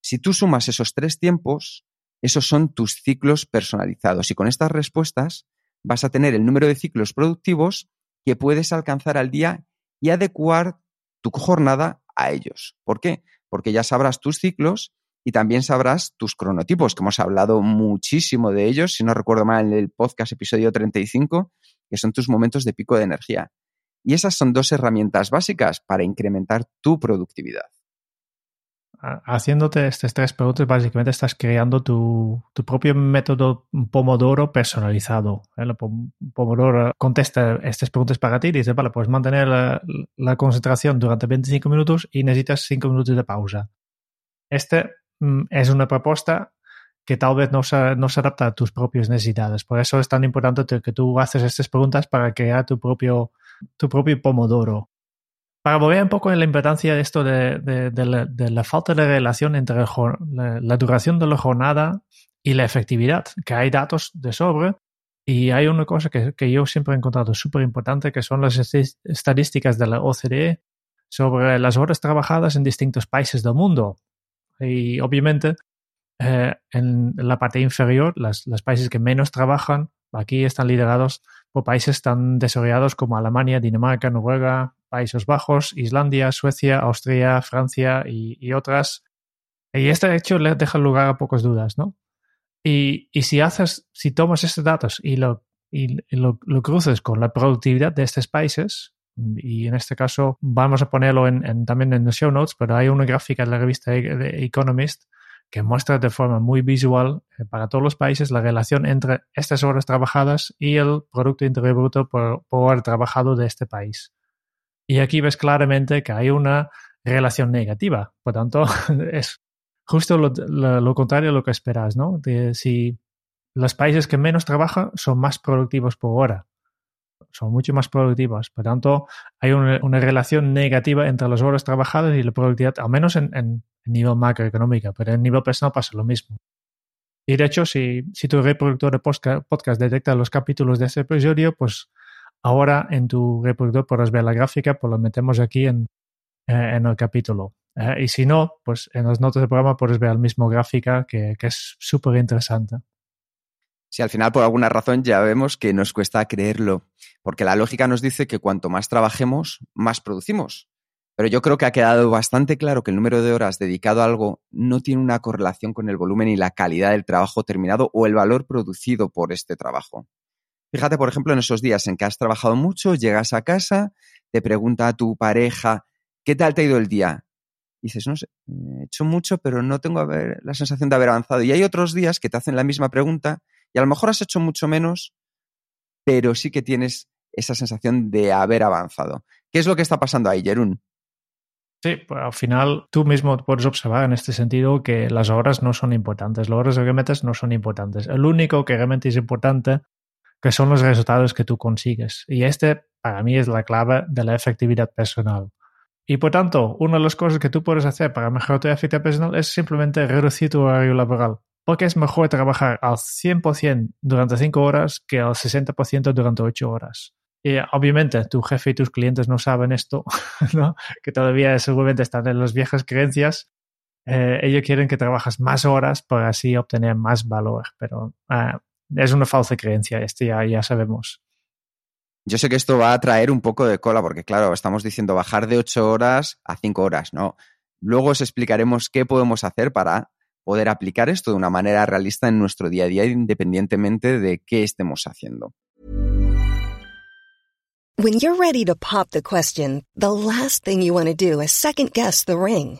Si 0.04 0.20
tú 0.20 0.34
sumas 0.34 0.68
esos 0.68 0.94
tres 0.94 1.18
tiempos, 1.18 1.86
esos 2.22 2.46
son 2.46 2.74
tus 2.74 2.96
ciclos 3.02 3.46
personalizados 3.46 4.30
y 4.32 4.36
con 4.36 4.48
estas 4.48 4.70
respuestas 4.70 5.48
vas 5.82 6.04
a 6.04 6.10
tener 6.10 6.36
el 6.36 6.46
número 6.46 6.68
de 6.68 6.76
ciclos 6.76 7.14
productivos 7.14 7.90
que 8.26 8.36
puedes 8.36 8.74
alcanzar 8.74 9.18
al 9.18 9.32
día 9.32 9.66
y 10.02 10.10
adecuar 10.10 10.80
tu 11.22 11.32
jornada 11.32 12.04
a 12.18 12.32
ellos. 12.32 12.76
¿Por 12.84 13.00
qué? 13.00 13.24
Porque 13.50 13.72
ya 13.72 13.84
sabrás 13.84 14.20
tus 14.20 14.40
ciclos 14.40 14.94
y 15.26 15.32
también 15.32 15.64
sabrás 15.64 16.14
tus 16.18 16.36
cronotipos, 16.36 16.96
que 16.96 17.04
hemos 17.04 17.20
hablado 17.22 17.62
muchísimo 17.62 18.52
de 18.52 18.66
ellos, 18.66 18.96
si 18.96 19.06
no 19.06 19.14
recuerdo 19.14 19.46
mal, 19.46 19.68
en 19.68 19.74
el 19.74 19.90
podcast 19.90 20.34
episodio 20.34 20.74
35, 20.74 21.54
que 21.90 21.98
son 21.98 22.12
tus 22.12 22.28
momentos 22.28 22.66
de 22.66 22.74
pico 22.74 22.98
de 22.98 23.04
energía. 23.04 23.52
Y 24.04 24.16
esas 24.16 24.36
son 24.36 24.52
dos 24.52 24.74
herramientas 24.74 25.30
básicas 25.30 25.80
para 25.80 26.04
incrementar 26.04 26.66
tu 26.82 27.00
productividad. 27.00 27.72
Haciéndote 29.26 29.88
estas 29.88 30.14
tres 30.14 30.32
preguntas, 30.32 30.66
básicamente 30.66 31.12
estás 31.12 31.36
creando 31.36 31.84
tu, 31.84 32.42
propio 32.66 32.96
método 32.96 33.68
Pomodoro 33.92 34.52
personalizado. 34.52 35.42
El 35.58 35.76
Pomodoro 35.76 36.94
contesta 36.98 37.60
estas 37.64 37.90
preguntas 37.90 38.18
para 38.18 38.40
ti 38.40 38.48
y 38.48 38.52
dice, 38.54 38.74
vale, 38.74 38.92
puedes 38.92 39.10
mantener 39.10 39.48
la, 39.48 39.82
la 40.16 40.36
concentración 40.38 41.00
durante 41.00 41.28
25 41.28 41.70
minutos 41.70 42.08
y 42.12 42.24
necesitas 42.24 42.62
5 42.62 42.88
minutos 42.88 43.16
de 43.16 43.24
pausa. 43.24 43.70
Este 44.50 44.92
Mm, 45.24 45.44
es 45.50 45.70
una 45.70 45.88
propuesta 45.88 46.52
que 47.06 47.18
tal 47.18 47.36
vez 47.36 47.52
no 47.52 47.64
se, 47.64 47.96
no 47.96 48.10
se 48.10 48.20
adapta 48.20 48.48
a 48.48 48.52
tus 48.54 48.72
propias 48.72 49.10
necesidades. 49.10 49.64
Por 49.64 49.80
eso 49.80 50.00
es 50.00 50.10
tan 50.10 50.24
importante 50.24 50.82
que 50.82 50.94
tú 50.94 51.20
haces 51.20 51.44
estas 51.44 51.70
preguntas 51.70 52.08
para 52.08 52.34
crear 52.34 52.66
tu 52.66 52.80
propio, 52.80 53.32
tu 53.78 53.90
propio 53.90 54.22
pomodoro. 54.22 54.90
Para 55.64 55.78
volver 55.78 56.04
un 56.04 56.10
poco 56.10 56.32
en 56.32 56.40
la 56.40 56.46
importancia 56.46 56.94
de 56.94 57.02
esto 57.02 57.24
de, 57.24 57.92
la, 57.96 58.64
falta 58.66 58.94
de 58.94 59.08
relación 59.08 59.56
entre 59.56 59.78
la, 59.78 60.78
duración 60.78 61.20
de 61.20 61.28
la 61.28 61.38
jornada 61.38 62.02
y 62.44 62.54
la 62.54 62.66
efectividad, 62.66 63.26
que 63.46 63.54
hay 63.54 63.70
datos 63.70 64.12
de 64.14 64.34
sobre 64.34 64.76
y 65.26 65.52
hay 65.52 65.68
una 65.68 65.86
cosa 65.86 66.10
que, 66.10 66.34
que 66.34 66.52
yo 66.52 66.66
siempre 66.66 66.94
he 66.94 66.98
encontrado 66.98 67.34
súper 67.34 67.62
importante, 67.62 68.12
que 68.12 68.22
son 68.22 68.42
las 68.42 68.58
estadísticas 69.06 69.78
de 69.78 69.88
la 69.88 70.02
OCDE 70.02 70.62
sobre 71.10 71.58
las 71.60 71.78
horas 71.78 72.02
trabajadas 72.02 72.58
en 72.58 72.64
distintos 72.64 73.08
países 73.08 73.42
del 73.42 73.54
mundo. 73.54 73.96
Y 74.60 75.00
obviamente 75.00 75.56
eh, 76.20 76.56
en 76.72 77.14
la 77.18 77.40
parte 77.40 77.60
inferior, 77.60 78.14
los 78.18 78.62
países 78.64 78.90
que 78.90 79.00
menos 79.00 79.32
trabajan, 79.32 79.90
aquí 80.12 80.46
están 80.46 80.68
liderados 80.68 81.24
por 81.52 81.64
países 81.64 82.02
tan 82.02 82.40
desarrollados 82.40 82.96
como 82.96 83.18
Alemania, 83.18 83.60
Dinamarca, 83.60 84.10
Noruega, 84.10 84.76
Países 84.94 85.26
Bajos, 85.26 85.74
Islandia, 85.76 86.32
Suecia, 86.32 86.78
Austria, 86.78 87.42
Francia 87.42 88.04
y, 88.06 88.54
otras. 88.54 89.04
Y 89.74 89.88
este 89.88 90.16
hecho 90.16 90.38
le 90.38 90.54
deja 90.54 90.78
lugar 90.78 91.08
a 91.08 91.18
pocas 91.18 91.42
dudas, 91.42 91.80
¿no? 91.80 91.96
Y, 92.64 93.10
si 93.24 93.42
haces, 93.42 93.90
si 93.92 94.12
tomas 94.12 94.44
estos 94.44 94.64
datos 94.64 95.02
y 95.02 95.16
lo, 95.16 95.44
y 95.72 95.98
lo, 96.16 96.38
lo 96.46 96.62
cruces 96.62 97.02
con 97.02 97.20
la 97.20 97.34
productividad 97.34 97.92
de 97.92 98.04
estos 98.04 98.28
países, 98.28 98.94
y 99.16 99.66
en 99.66 99.74
este 99.74 99.96
caso 99.96 100.38
vamos 100.42 100.84
a 100.84 100.92
ponerlo 100.92 101.28
en, 101.28 101.66
también 101.66 101.92
en 101.94 102.06
los 102.06 102.16
show 102.16 102.30
notes, 102.30 102.54
pero 102.56 102.76
hay 102.76 102.88
una 102.88 103.06
gráfica 103.06 103.46
de 103.46 103.50
la 103.50 103.58
revista 103.58 103.96
e, 103.96 104.46
Economist 104.46 105.06
que 105.50 105.64
muestra 105.64 105.98
de 105.98 106.12
forma 106.12 106.40
muy 106.40 106.62
visual 106.62 107.24
eh, 107.40 107.46
para 107.46 107.68
todos 107.68 107.84
los 107.84 107.96
países 107.96 108.30
la 108.30 108.42
relación 108.42 108.86
entre 108.86 109.22
estas 109.34 109.64
horas 109.64 109.88
trabajadas 109.88 110.54
y 110.60 110.76
el 110.76 111.02
Producto 111.12 111.46
Interior 111.46 111.74
Bruto 111.74 112.08
por, 112.08 112.44
por 112.48 112.80
trabajado 112.84 113.36
de 113.36 113.48
este 113.48 113.66
país. 113.66 114.14
Y 114.88 115.00
aquí 115.00 115.22
ves 115.22 115.38
claramente 115.38 116.04
que 116.04 116.12
hay 116.12 116.30
una 116.30 116.70
relación 117.04 117.52
negativa. 117.52 118.14
Por 118.24 118.34
tanto, 118.34 118.66
es 119.12 119.42
justo 119.86 120.18
lo, 120.18 120.96
contrario 120.96 121.30
a 121.30 121.34
lo 121.34 121.44
que 121.44 121.52
esperas, 121.52 121.96
¿no? 121.96 122.22
si 122.54 122.98
los 123.56 123.76
países 123.76 124.08
que 124.08 124.18
menos 124.18 124.46
trabajan 124.46 124.92
son 124.96 125.20
más 125.20 125.40
productivos 125.40 125.96
por 125.98 126.24
hora 126.24 126.48
son 127.34 127.52
mucho 127.52 127.74
más 127.74 127.90
productivas. 127.90 128.50
Por 128.50 128.64
tanto, 128.64 129.08
hay 129.40 129.52
una, 129.52 130.00
relación 130.00 130.54
negativa 130.54 131.08
entre 131.08 131.28
las 131.28 131.42
horas 131.42 131.64
trabajadas 131.64 132.16
y 132.16 132.24
la 132.24 132.32
productividad, 132.32 132.76
al 132.78 132.90
menos 132.90 133.16
en, 133.16 133.32
en, 133.34 133.64
nivel 133.86 134.16
macroeconómico, 134.16 134.94
pero 134.94 135.14
en 135.14 135.22
nivel 135.22 135.44
personal 135.44 135.74
pasa 135.74 135.98
lo 135.98 136.06
mismo. 136.06 136.38
Y 137.26 137.36
de 137.36 137.46
hecho, 137.46 137.66
si, 137.66 138.04
si 138.14 138.28
tu 138.28 138.42
reproductor 138.42 138.92
de 138.92 139.00
podcast, 139.00 139.80
detecta 139.82 140.16
los 140.16 140.30
capítulos 140.30 140.80
de 140.80 140.86
este 140.86 141.02
episodio, 141.02 141.54
pues 141.54 141.90
ahora 142.44 142.88
en 142.92 143.08
tu 143.08 143.42
reproductor 143.44 143.88
podrás 143.88 144.12
ver 144.12 144.24
la 144.24 144.34
gráfica, 144.34 144.76
pues 144.76 144.92
lo 144.92 145.00
metemos 145.00 145.40
aquí 145.40 145.66
en, 145.66 145.88
eh, 146.48 146.76
en 146.76 146.86
el 146.86 146.96
capítulo. 146.96 147.54
Eh, 147.76 148.04
y 148.04 148.08
si 148.08 148.26
no, 148.26 148.54
pues 148.64 148.90
en 148.94 149.08
las 149.08 149.20
notas 149.20 149.42
del 149.42 149.50
programa 149.50 149.78
puedes 149.78 150.00
ver 150.00 150.12
la 150.12 150.18
misma 150.18 150.48
gráfica 150.50 151.06
que, 151.08 151.36
que 151.40 151.48
es 151.48 151.76
súper 151.80 152.18
interesante 152.18 152.78
si 153.94 154.02
al 154.02 154.10
final 154.10 154.32
por 154.32 154.42
alguna 154.42 154.70
razón 154.70 155.04
ya 155.04 155.20
vemos 155.20 155.56
que 155.56 155.72
nos 155.72 155.94
cuesta 155.94 156.26
creerlo, 156.26 156.88
porque 157.22 157.46
la 157.46 157.56
lógica 157.56 157.88
nos 157.88 158.02
dice 158.02 158.26
que 158.26 158.40
cuanto 158.40 158.68
más 158.68 158.90
trabajemos, 158.90 159.60
más 159.76 160.02
producimos. 160.02 160.68
Pero 161.16 161.30
yo 161.30 161.44
creo 161.44 161.60
que 161.60 161.68
ha 161.68 161.72
quedado 161.72 162.10
bastante 162.10 162.58
claro 162.58 162.82
que 162.82 162.90
el 162.90 162.96
número 162.96 163.22
de 163.22 163.32
horas 163.34 163.60
dedicado 163.60 164.02
a 164.02 164.06
algo 164.06 164.42
no 164.50 164.82
tiene 164.82 165.00
una 165.00 165.20
correlación 165.20 165.76
con 165.76 165.90
el 165.90 165.98
volumen 165.98 166.28
y 166.28 166.36
la 166.36 166.50
calidad 166.50 166.90
del 166.90 167.06
trabajo 167.06 167.44
terminado 167.44 167.92
o 167.94 168.08
el 168.08 168.16
valor 168.16 168.48
producido 168.48 169.10
por 169.10 169.32
este 169.32 169.56
trabajo. 169.56 170.08
Fíjate, 170.74 170.98
por 170.98 171.08
ejemplo, 171.08 171.34
en 171.34 171.40
esos 171.40 171.62
días 171.62 171.86
en 171.86 171.98
que 171.98 172.06
has 172.06 172.18
trabajado 172.18 172.56
mucho, 172.56 172.96
llegas 172.96 173.34
a 173.34 173.44
casa, 173.44 173.94
te 174.32 174.42
pregunta 174.42 174.88
a 174.88 174.94
tu 174.94 175.16
pareja, 175.16 175.86
¿qué 176.26 176.36
tal 176.36 176.56
te 176.56 176.62
ha 176.62 176.66
ido 176.66 176.78
el 176.78 176.88
día? 176.88 177.26
Y 177.80 177.88
dices, 177.88 178.08
no 178.08 178.16
sé, 178.16 178.26
he 178.48 178.86
hecho 178.86 179.06
mucho, 179.06 179.38
pero 179.38 179.62
no 179.62 179.80
tengo 179.80 180.04
la 180.04 180.54
sensación 180.56 180.90
de 180.90 180.96
haber 180.96 181.10
avanzado. 181.10 181.44
Y 181.44 181.52
hay 181.52 181.62
otros 181.62 181.94
días 181.94 182.20
que 182.20 182.28
te 182.28 182.38
hacen 182.38 182.56
la 182.56 182.64
misma 182.64 182.90
pregunta 182.90 183.44
y 183.72 183.78
a 183.78 183.82
lo 183.82 183.88
mejor 183.88 184.10
has 184.10 184.22
hecho 184.24 184.40
mucho 184.40 184.68
menos, 184.68 185.14
pero 186.04 186.34
sí 186.34 186.50
que 186.50 186.64
tienes 186.64 187.08
esa 187.32 187.54
sensación 187.54 188.10
de 188.10 188.34
haber 188.34 188.64
avanzado. 188.64 189.26
¿Qué 189.52 189.60
es 189.60 189.68
lo 189.68 189.76
que 189.76 189.84
está 189.84 190.00
pasando 190.00 190.32
ahí, 190.32 190.42
Jerún? 190.42 190.82
Sí, 191.84 191.98
pues 191.98 192.20
al 192.20 192.34
final 192.34 192.88
tú 192.90 193.06
mismo 193.06 193.38
puedes 193.38 193.68
observar 193.68 194.06
en 194.06 194.14
este 194.14 194.34
sentido 194.34 194.82
que 194.82 195.12
las 195.12 195.30
horas 195.30 195.62
no 195.62 195.74
son 195.74 195.94
importantes, 195.94 196.50
las 196.50 196.58
horas 196.58 196.80
que 196.80 196.94
metes 196.94 197.24
no 197.24 197.36
son 197.36 197.52
importantes. 197.52 198.08
El 198.08 198.26
único 198.26 198.66
que 198.66 198.76
realmente 198.76 199.10
es 199.10 199.18
importante 199.18 199.82
que 200.44 200.52
son 200.52 200.70
los 200.70 200.82
resultados 200.82 201.34
que 201.34 201.44
tú 201.44 201.58
consigues. 201.58 202.26
Y 202.28 202.44
este 202.44 202.84
para 203.02 203.24
mí 203.24 203.36
es 203.36 203.48
la 203.48 203.64
clave 203.64 204.04
de 204.08 204.24
la 204.24 204.36
efectividad 204.36 204.92
personal. 204.94 205.50
Y 206.06 206.18
por 206.18 206.32
tanto, 206.32 206.76
una 206.80 206.98
de 206.98 207.04
las 207.04 207.16
cosas 207.16 207.40
que 207.40 207.50
tú 207.50 207.64
puedes 207.64 207.86
hacer 207.86 208.14
para 208.14 208.30
mejorar 208.30 208.60
tu 208.60 208.68
efectividad 208.68 209.02
personal 209.02 209.36
es 209.36 209.48
simplemente 209.48 210.06
reducir 210.06 210.50
tu 210.50 210.62
horario 210.62 210.94
laboral 210.94 211.38
porque 211.66 211.86
es 211.86 211.96
mejor 211.96 212.30
trabajar 212.30 212.80
al 212.82 212.96
100% 212.96 213.94
durante 214.02 214.38
5 214.38 214.62
horas 214.62 215.00
que 215.00 215.20
al 215.20 215.34
60% 215.34 216.14
durante 216.14 216.44
8 216.44 216.70
horas. 216.70 217.14
Y 217.44 217.58
obviamente 217.72 218.24
tu 218.26 218.42
jefe 218.42 218.72
y 218.72 218.74
tus 218.74 218.90
clientes 218.90 219.28
no 219.28 219.38
saben 219.38 219.72
esto, 219.72 220.04
¿no? 220.54 220.76
que 221.02 221.12
todavía 221.12 221.58
seguramente 221.60 222.04
están 222.04 222.28
en 222.28 222.40
las 222.40 222.54
viejas 222.54 222.84
creencias. 222.86 223.50
Eh, 224.06 224.40
ellos 224.44 224.64
quieren 224.66 224.88
que 224.88 224.98
trabajes 224.98 225.40
más 225.40 225.64
horas 225.66 226.02
para 226.02 226.30
así 226.30 226.58
obtener 226.58 226.96
más 226.96 227.28
valor, 227.28 227.64
pero 227.78 228.14
ah, 228.30 228.60
es 228.96 229.12
una 229.14 229.26
falsa 229.26 229.56
creencia, 229.56 230.00
esto 230.00 230.26
ya, 230.26 230.46
ya 230.46 230.64
sabemos. 230.64 231.22
Yo 232.26 232.38
sé 232.38 232.48
que 232.48 232.56
esto 232.56 232.78
va 232.78 232.94
a 232.94 233.00
traer 233.00 233.32
un 233.32 233.42
poco 233.42 233.66
de 233.66 233.80
cola, 233.80 234.02
porque 234.02 234.24
claro, 234.24 234.54
estamos 234.54 234.82
diciendo 234.84 235.14
bajar 235.14 235.48
de 235.48 235.58
8 235.58 235.92
horas 235.92 236.40
a 236.46 236.56
5 236.56 236.82
horas, 236.82 237.14
¿no? 237.14 237.36
Luego 237.82 238.10
os 238.10 238.22
explicaremos 238.22 238.90
qué 238.90 239.06
podemos 239.06 239.44
hacer 239.44 239.74
para 239.74 240.12
poder 240.46 240.70
aplicar 240.70 241.10
esto 241.10 241.32
de 241.32 241.38
una 241.38 241.50
manera 241.50 241.86
realista 241.86 242.28
en 242.28 242.40
nuestro 242.40 242.70
día 242.70 242.86
a 242.86 242.88
día 242.88 243.06
independientemente 243.06 244.20
de 244.20 244.40
qué 244.40 244.64
estemos 244.64 245.04
haciendo. 245.06 245.54
When 247.98 248.20
you're 248.20 248.40
ready 248.40 248.66
to 248.66 248.76
pop 248.76 249.12
the 249.12 249.22
question, 249.22 249.86
the 249.96 250.12
last 250.12 250.64
thing 250.64 250.82
you 250.82 250.94
want 250.94 251.08
to 251.08 251.14
do 251.14 251.42
is 251.42 251.52
second 251.52 251.92
guess 251.94 252.26
the 252.26 252.36
ring. 252.38 252.80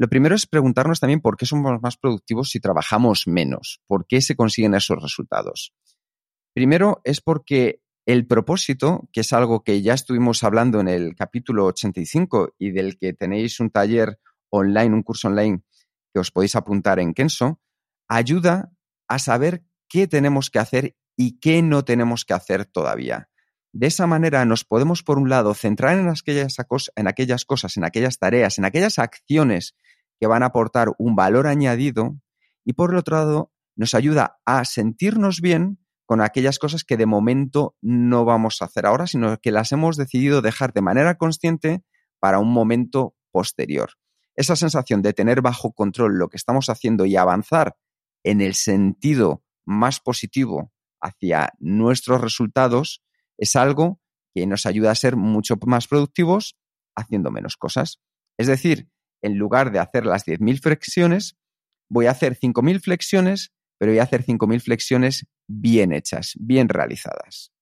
Lo 0.00 0.08
primero 0.08 0.34
es 0.34 0.46
preguntarnos 0.46 0.98
también 0.98 1.20
por 1.20 1.36
qué 1.36 1.44
somos 1.44 1.78
más 1.82 1.98
productivos 1.98 2.48
si 2.48 2.58
trabajamos 2.58 3.26
menos. 3.26 3.82
¿Por 3.86 4.06
qué 4.06 4.22
se 4.22 4.34
consiguen 4.34 4.74
esos 4.74 4.96
resultados? 4.98 5.74
Primero 6.54 7.02
es 7.04 7.20
porque 7.20 7.82
el 8.06 8.26
propósito, 8.26 9.10
que 9.12 9.20
es 9.20 9.34
algo 9.34 9.62
que 9.62 9.82
ya 9.82 9.92
estuvimos 9.92 10.42
hablando 10.42 10.80
en 10.80 10.88
el 10.88 11.14
capítulo 11.14 11.66
85 11.66 12.54
y 12.56 12.70
del 12.70 12.96
que 12.96 13.12
tenéis 13.12 13.60
un 13.60 13.68
taller 13.68 14.18
online, 14.48 14.94
un 14.94 15.02
curso 15.02 15.28
online 15.28 15.64
que 16.14 16.20
os 16.20 16.30
podéis 16.30 16.56
apuntar 16.56 16.98
en 16.98 17.12
Kenso, 17.12 17.60
ayuda 18.08 18.72
a 19.06 19.18
saber 19.18 19.64
qué 19.86 20.06
tenemos 20.06 20.48
que 20.48 20.60
hacer 20.60 20.96
y 21.14 21.40
qué 21.40 21.60
no 21.60 21.84
tenemos 21.84 22.24
que 22.24 22.32
hacer 22.32 22.64
todavía. 22.64 23.28
De 23.72 23.88
esa 23.88 24.06
manera 24.06 24.46
nos 24.46 24.64
podemos, 24.64 25.02
por 25.02 25.18
un 25.18 25.28
lado, 25.28 25.52
centrar 25.52 25.98
en 25.98 26.08
aquellas, 26.08 26.56
en 26.96 27.06
aquellas 27.06 27.44
cosas, 27.44 27.76
en 27.76 27.84
aquellas 27.84 28.18
tareas, 28.18 28.58
en 28.58 28.64
aquellas 28.64 28.98
acciones 28.98 29.76
que 30.20 30.26
van 30.26 30.42
a 30.42 30.46
aportar 30.46 30.92
un 30.98 31.16
valor 31.16 31.46
añadido 31.46 32.20
y, 32.64 32.74
por 32.74 32.90
el 32.90 32.98
otro 32.98 33.16
lado, 33.16 33.52
nos 33.74 33.94
ayuda 33.94 34.38
a 34.44 34.64
sentirnos 34.64 35.40
bien 35.40 35.78
con 36.04 36.20
aquellas 36.20 36.58
cosas 36.58 36.84
que 36.84 36.96
de 36.96 37.06
momento 37.06 37.76
no 37.80 38.24
vamos 38.24 38.60
a 38.60 38.66
hacer 38.66 38.84
ahora, 38.84 39.06
sino 39.06 39.38
que 39.38 39.52
las 39.52 39.72
hemos 39.72 39.96
decidido 39.96 40.42
dejar 40.42 40.72
de 40.72 40.82
manera 40.82 41.16
consciente 41.16 41.82
para 42.18 42.38
un 42.38 42.52
momento 42.52 43.14
posterior. 43.30 43.92
Esa 44.36 44.56
sensación 44.56 45.02
de 45.02 45.12
tener 45.12 45.40
bajo 45.40 45.72
control 45.72 46.18
lo 46.18 46.28
que 46.28 46.36
estamos 46.36 46.68
haciendo 46.68 47.06
y 47.06 47.16
avanzar 47.16 47.76
en 48.22 48.40
el 48.40 48.54
sentido 48.54 49.42
más 49.64 50.00
positivo 50.00 50.72
hacia 51.00 51.52
nuestros 51.58 52.20
resultados 52.20 53.02
es 53.38 53.56
algo 53.56 54.00
que 54.34 54.46
nos 54.46 54.66
ayuda 54.66 54.90
a 54.90 54.96
ser 54.96 55.16
mucho 55.16 55.56
más 55.64 55.88
productivos 55.88 56.56
haciendo 56.94 57.30
menos 57.30 57.56
cosas. 57.56 58.00
Es 58.36 58.46
decir, 58.46 58.90
en 59.22 59.36
lugar 59.36 59.72
de 59.72 59.78
hacer 59.78 60.06
las 60.06 60.26
10.000 60.26 60.60
flexiones, 60.60 61.36
voy 61.88 62.06
a 62.06 62.12
hacer 62.12 62.38
5.000 62.38 62.80
flexiones, 62.80 63.52
pero 63.78 63.92
voy 63.92 63.98
a 63.98 64.04
hacer 64.04 64.24
5.000 64.24 64.60
flexiones 64.60 65.26
bien 65.48 65.92
hechas, 65.92 66.34
bien 66.38 66.68
realizadas. 66.68 67.52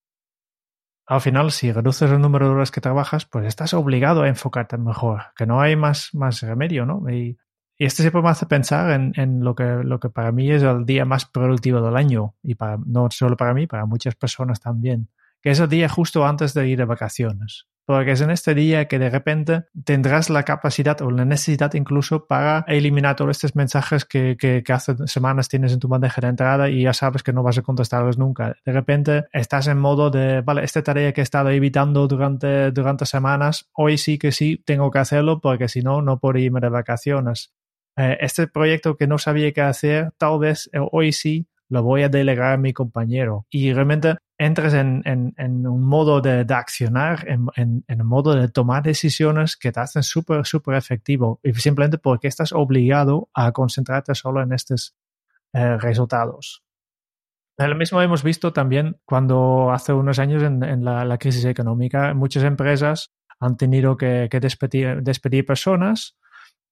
Al 1.06 1.20
final, 1.20 1.52
si 1.52 1.72
reduces 1.72 2.10
el 2.10 2.20
número 2.20 2.48
de 2.48 2.54
horas 2.54 2.70
que 2.70 2.82
trabajas, 2.82 3.24
pues 3.24 3.46
estás 3.46 3.72
obligado 3.72 4.22
a 4.22 4.28
enfocarte 4.28 4.76
mejor, 4.76 5.22
que 5.36 5.46
no 5.46 5.60
hay 5.60 5.74
más, 5.74 6.10
remedio, 6.42 6.84
¿no? 6.84 7.08
Y 7.08 7.38
y 7.80 7.84
esto 7.84 8.02
siempre 8.02 8.20
me 8.22 8.28
hace 8.28 8.44
pensar 8.46 8.90
en, 8.90 9.44
lo, 9.44 9.54
que, 9.54 9.62
lo 9.62 10.00
que 10.00 10.10
para 10.10 10.32
mí 10.32 10.50
es 10.50 10.64
el 10.64 10.84
día 10.84 11.04
más 11.04 11.26
productivo 11.26 11.80
del 11.80 11.96
año, 11.96 12.34
y 12.42 12.56
no 12.86 13.08
solo 13.10 13.36
para 13.36 13.54
mí, 13.54 13.68
para 13.68 13.86
muchas 13.86 14.16
personas 14.16 14.60
también, 14.60 15.08
que 15.40 15.50
es 15.50 15.60
el 15.60 15.68
día 15.68 15.88
justo 15.88 16.26
antes 16.26 16.54
de 16.54 16.68
ir 16.68 16.78
de 16.78 16.84
vacaciones. 16.84 17.68
Porque 17.88 18.10
es 18.10 18.20
en 18.20 18.30
este 18.30 18.54
día 18.54 18.86
que 18.86 18.98
de 18.98 19.08
repente 19.08 19.64
tendrás 19.82 20.28
la 20.28 20.42
capacidad 20.42 21.00
o 21.00 21.10
la 21.10 21.24
necesidad 21.24 21.72
incluso 21.72 22.26
para 22.26 22.66
eliminar 22.68 23.16
todos 23.16 23.30
estos 23.30 23.56
mensajes 23.56 24.04
que, 24.04 24.36
que, 24.38 24.62
hace 24.70 24.94
semanas 25.06 25.48
tienes 25.48 25.72
en 25.72 25.78
tu 25.78 25.88
bandeja 25.88 26.20
de 26.20 26.26
entrada 26.26 26.68
y 26.68 26.82
ya 26.82 26.92
sabes 26.92 27.22
que 27.22 27.32
no 27.32 27.42
vas 27.42 27.56
a 27.56 27.62
contestarlos 27.62 28.18
nunca. 28.18 28.54
De 28.66 28.72
repente 28.72 29.24
estás 29.32 29.68
en 29.68 29.78
modo 29.78 30.10
de, 30.10 30.42
vale, 30.42 30.64
esta 30.64 30.82
tarea 30.82 31.14
que 31.14 31.22
he 31.22 31.24
estado 31.24 31.48
evitando 31.48 32.06
durante, 32.06 32.72
durante 32.72 33.06
semanas, 33.06 33.70
hoy 33.72 33.96
sí 33.96 34.18
que 34.18 34.32
sí 34.32 34.62
tengo 34.66 34.90
que 34.90 34.98
hacerlo 34.98 35.40
porque 35.40 35.70
si 35.70 35.80
no, 35.80 36.02
no 36.02 36.20
puedo 36.20 36.38
irme 36.38 36.60
de 36.60 36.68
vacaciones. 36.68 37.54
Eh, 37.96 38.18
este 38.20 38.48
proyecto 38.48 38.98
que 38.98 39.06
no 39.06 39.16
sabía 39.16 39.50
qué 39.52 39.62
hacer, 39.62 40.12
tal 40.18 40.38
vez 40.40 40.68
eh, 40.74 40.78
hoy 40.92 41.12
sí 41.12 41.48
lo 41.70 41.82
voy 41.82 42.02
a 42.02 42.10
delegar 42.10 42.52
a 42.52 42.58
mi 42.58 42.74
compañero. 42.74 43.46
Y 43.48 43.72
realmente 43.72 44.16
entres 44.38 44.72
en, 44.72 45.34
un 45.66 45.84
modo 45.84 46.20
de, 46.20 46.46
accionar, 46.48 47.26
en, 47.28 47.48
en, 47.86 48.00
un 48.00 48.06
modo 48.06 48.34
de 48.34 48.48
tomar 48.48 48.82
decisiones 48.82 49.56
que 49.56 49.72
te 49.72 49.80
hacen 49.80 50.02
súper, 50.02 50.46
súper 50.46 50.76
efectivo. 50.76 51.40
Y 51.42 51.52
simplemente 51.54 51.98
porque 51.98 52.28
estás 52.28 52.52
obligado 52.52 53.28
a 53.34 53.52
concentrarte 53.52 54.14
solo 54.14 54.42
en 54.42 54.52
estos 54.52 54.94
eh, 55.52 55.76
resultados. 55.78 56.62
Lo 57.58 57.74
mismo 57.74 58.00
hemos 58.00 58.22
visto 58.22 58.52
también 58.52 59.00
cuando 59.04 59.72
hace 59.72 59.92
unos 59.92 60.20
años 60.20 60.44
en, 60.44 60.84
la, 60.84 61.18
crisis 61.18 61.44
económica, 61.44 62.14
muchas 62.14 62.44
empresas 62.44 63.12
han 63.40 63.56
tenido 63.56 63.96
que, 63.96 64.28
que 64.30 64.38
despedir, 64.38 65.02
despedir 65.02 65.44
personas 65.44 66.16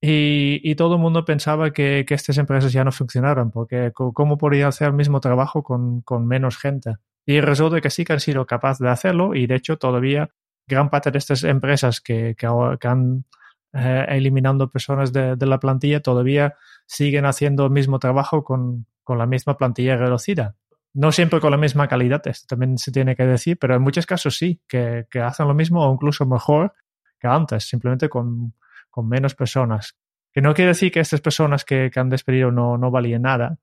y, 0.00 0.74
todo 0.76 0.96
el 0.96 1.00
mundo 1.00 1.24
pensaba 1.24 1.70
que, 1.72 2.04
estas 2.08 2.38
empresas 2.38 2.72
ya 2.72 2.84
no 2.84 2.92
funcionaron, 2.92 3.50
porque 3.50 3.92
¿cómo 3.94 4.36
podría 4.38 4.68
hacer 4.68 4.88
el 4.88 4.94
mismo 4.94 5.20
trabajo 5.20 5.62
con, 5.62 6.02
menos 6.26 6.58
gente? 6.58 6.96
Y 7.26 7.40
resulta 7.40 7.80
que 7.80 7.90
sí 7.90 8.04
que 8.04 8.12
han 8.12 8.20
sido 8.20 8.46
capaces 8.46 8.78
de 8.78 8.88
hacerlo 8.88 9.34
y 9.34 9.46
de 9.46 9.56
hecho 9.56 9.76
todavía 9.76 10.30
gran 10.66 10.90
parte 10.90 11.10
de 11.10 11.18
estas 11.18 11.44
empresas 11.44 12.00
que, 12.00 12.36
que, 12.36 12.46
han 12.46 13.24
eh, 13.72 14.06
eliminando 14.08 14.70
personas 14.70 15.12
de, 15.12 15.36
la 15.40 15.58
plantilla 15.58 16.00
todavía 16.00 16.54
siguen 16.86 17.26
haciendo 17.26 17.64
el 17.64 17.72
mismo 17.72 17.98
trabajo 17.98 18.44
con, 18.44 18.86
la 19.08 19.26
misma 19.26 19.56
plantilla 19.56 19.96
reducida. 19.96 20.56
No 20.94 21.12
siempre 21.12 21.40
con 21.40 21.50
la 21.50 21.56
misma 21.56 21.88
calidad, 21.88 22.26
esto 22.26 22.46
también 22.48 22.78
se 22.78 22.90
tiene 22.90 23.14
que 23.14 23.26
decir, 23.26 23.58
pero 23.58 23.74
en 23.74 23.82
muchos 23.82 24.06
casos 24.06 24.36
sí, 24.36 24.62
que, 24.66 25.06
que 25.10 25.20
hacen 25.20 25.46
lo 25.46 25.54
mismo 25.54 25.86
o 25.86 25.92
incluso 25.92 26.24
mejor 26.26 26.74
que 27.20 27.26
antes, 27.26 27.68
simplemente 27.68 28.08
con, 28.08 28.54
con 28.90 29.08
menos 29.08 29.34
personas. 29.34 29.96
Que 30.32 30.40
no 30.40 30.54
quiere 30.54 30.70
decir 30.70 30.90
que 30.90 31.00
estas 31.00 31.20
personas 31.20 31.64
que, 31.64 31.90
han 31.94 32.08
despedido 32.08 32.50
no, 32.50 32.78
no 32.78 32.90
valían 32.90 33.22
nada, 33.22 33.58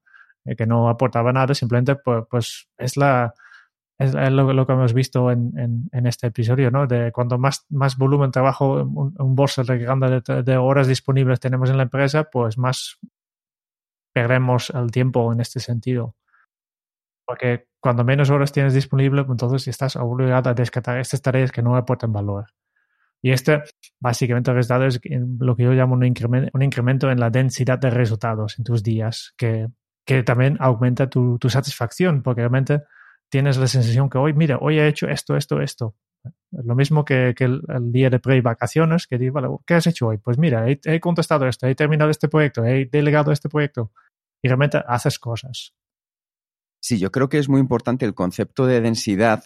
eh, 0.45 0.55
que 0.55 0.65
no 0.65 0.89
aportaban 0.89 1.33
nada, 1.35 1.53
simplemente 1.53 1.95
pues, 1.95 2.23
pues 2.29 2.67
es 2.77 2.97
la 2.97 3.33
es 4.03 4.31
lo, 4.31 4.67
que 4.67 4.73
hemos 4.73 4.93
visto 4.93 5.31
en, 5.31 5.89
en, 5.91 6.07
este 6.07 6.27
episodio, 6.27 6.71
¿no? 6.71 6.87
De 6.87 7.11
cuando 7.11 7.37
más, 7.37 7.65
más 7.69 7.97
volumen 7.97 8.31
trabajo, 8.31 8.83
un, 8.83 9.15
un 9.17 9.35
bolso 9.35 9.63
de, 9.63 10.43
de, 10.43 10.57
horas 10.57 10.87
disponibles 10.87 11.39
tenemos 11.39 11.69
en 11.69 11.77
la 11.77 11.83
empresa, 11.83 12.25
pues 12.25 12.57
más 12.57 12.99
perdemos 14.13 14.69
el 14.69 14.91
tiempo 14.91 15.31
en 15.33 15.41
este 15.41 15.59
sentido. 15.59 16.15
Porque 17.25 17.67
cuando 17.79 18.03
menos 18.03 18.29
horas 18.29 18.51
tienes 18.51 18.73
disponible, 18.73 19.23
pues 19.23 19.35
entonces 19.35 19.67
estás 19.67 19.95
obligado 19.95 20.49
a 20.49 20.53
descartar 20.53 20.99
estas 20.99 21.21
tareas 21.21 21.51
que 21.51 21.61
no 21.61 21.75
aportan 21.75 22.13
valor. 22.13 22.47
Y 23.21 23.31
este, 23.31 23.63
básicamente, 24.01 24.51
el 24.51 24.57
resultado 24.57 24.85
es 24.85 24.99
lo 25.39 25.55
que 25.55 25.63
yo 25.63 25.71
llamo 25.71 25.93
un 25.93 26.03
incremento, 26.03 26.51
un 26.53 26.61
incremento 26.61 27.09
en 27.09 27.19
la 27.19 27.29
densidad 27.29 27.79
de 27.79 27.89
resultados 27.89 28.59
en 28.59 28.65
tus 28.65 28.83
días, 28.83 29.33
que, 29.37 29.69
que 30.05 30.23
también 30.23 30.57
aumenta 30.59 31.09
tu, 31.09 31.37
tu, 31.39 31.49
satisfacción, 31.49 32.21
porque 32.21 32.41
realmente 32.41 32.83
tienes 33.33 33.57
la 33.57 33.65
sensación 33.65 34.11
que 34.11 34.19
hoy, 34.19 34.31
mira, 34.33 34.59
hoy 34.61 34.77
he 34.77 34.87
hecho 34.87 35.07
esto, 35.07 35.35
esto, 35.35 35.59
esto. 35.59 35.95
Lo 36.51 36.75
mismo 36.75 37.03
que, 37.03 37.33
el, 37.35 37.91
día 37.91 38.11
de 38.11 38.19
pre-vacaciones, 38.19 39.07
que 39.07 39.17
digo, 39.17 39.33
vale, 39.33 39.47
¿qué 39.65 39.73
has 39.73 39.87
hecho 39.87 40.05
hoy? 40.05 40.19
Pues 40.19 40.37
mira, 40.37 40.67
he, 40.69 40.99
contestado 40.99 41.47
esto, 41.47 41.65
he 41.65 41.73
terminado 41.73 42.11
este 42.11 42.27
proyecto, 42.27 42.63
he 42.63 42.85
delegado 42.85 43.31
este 43.31 43.49
proyecto. 43.49 43.91
Y 44.39 44.49
realmente 44.49 44.83
haces 44.87 45.17
cosas. 45.17 45.73
Sí, 46.79 46.99
yo 46.99 47.11
creo 47.11 47.27
que 47.27 47.39
es 47.39 47.49
muy 47.49 47.59
importante 47.59 48.05
el 48.05 48.13
concepto 48.13 48.67
de 48.67 48.81
densidad 48.81 49.45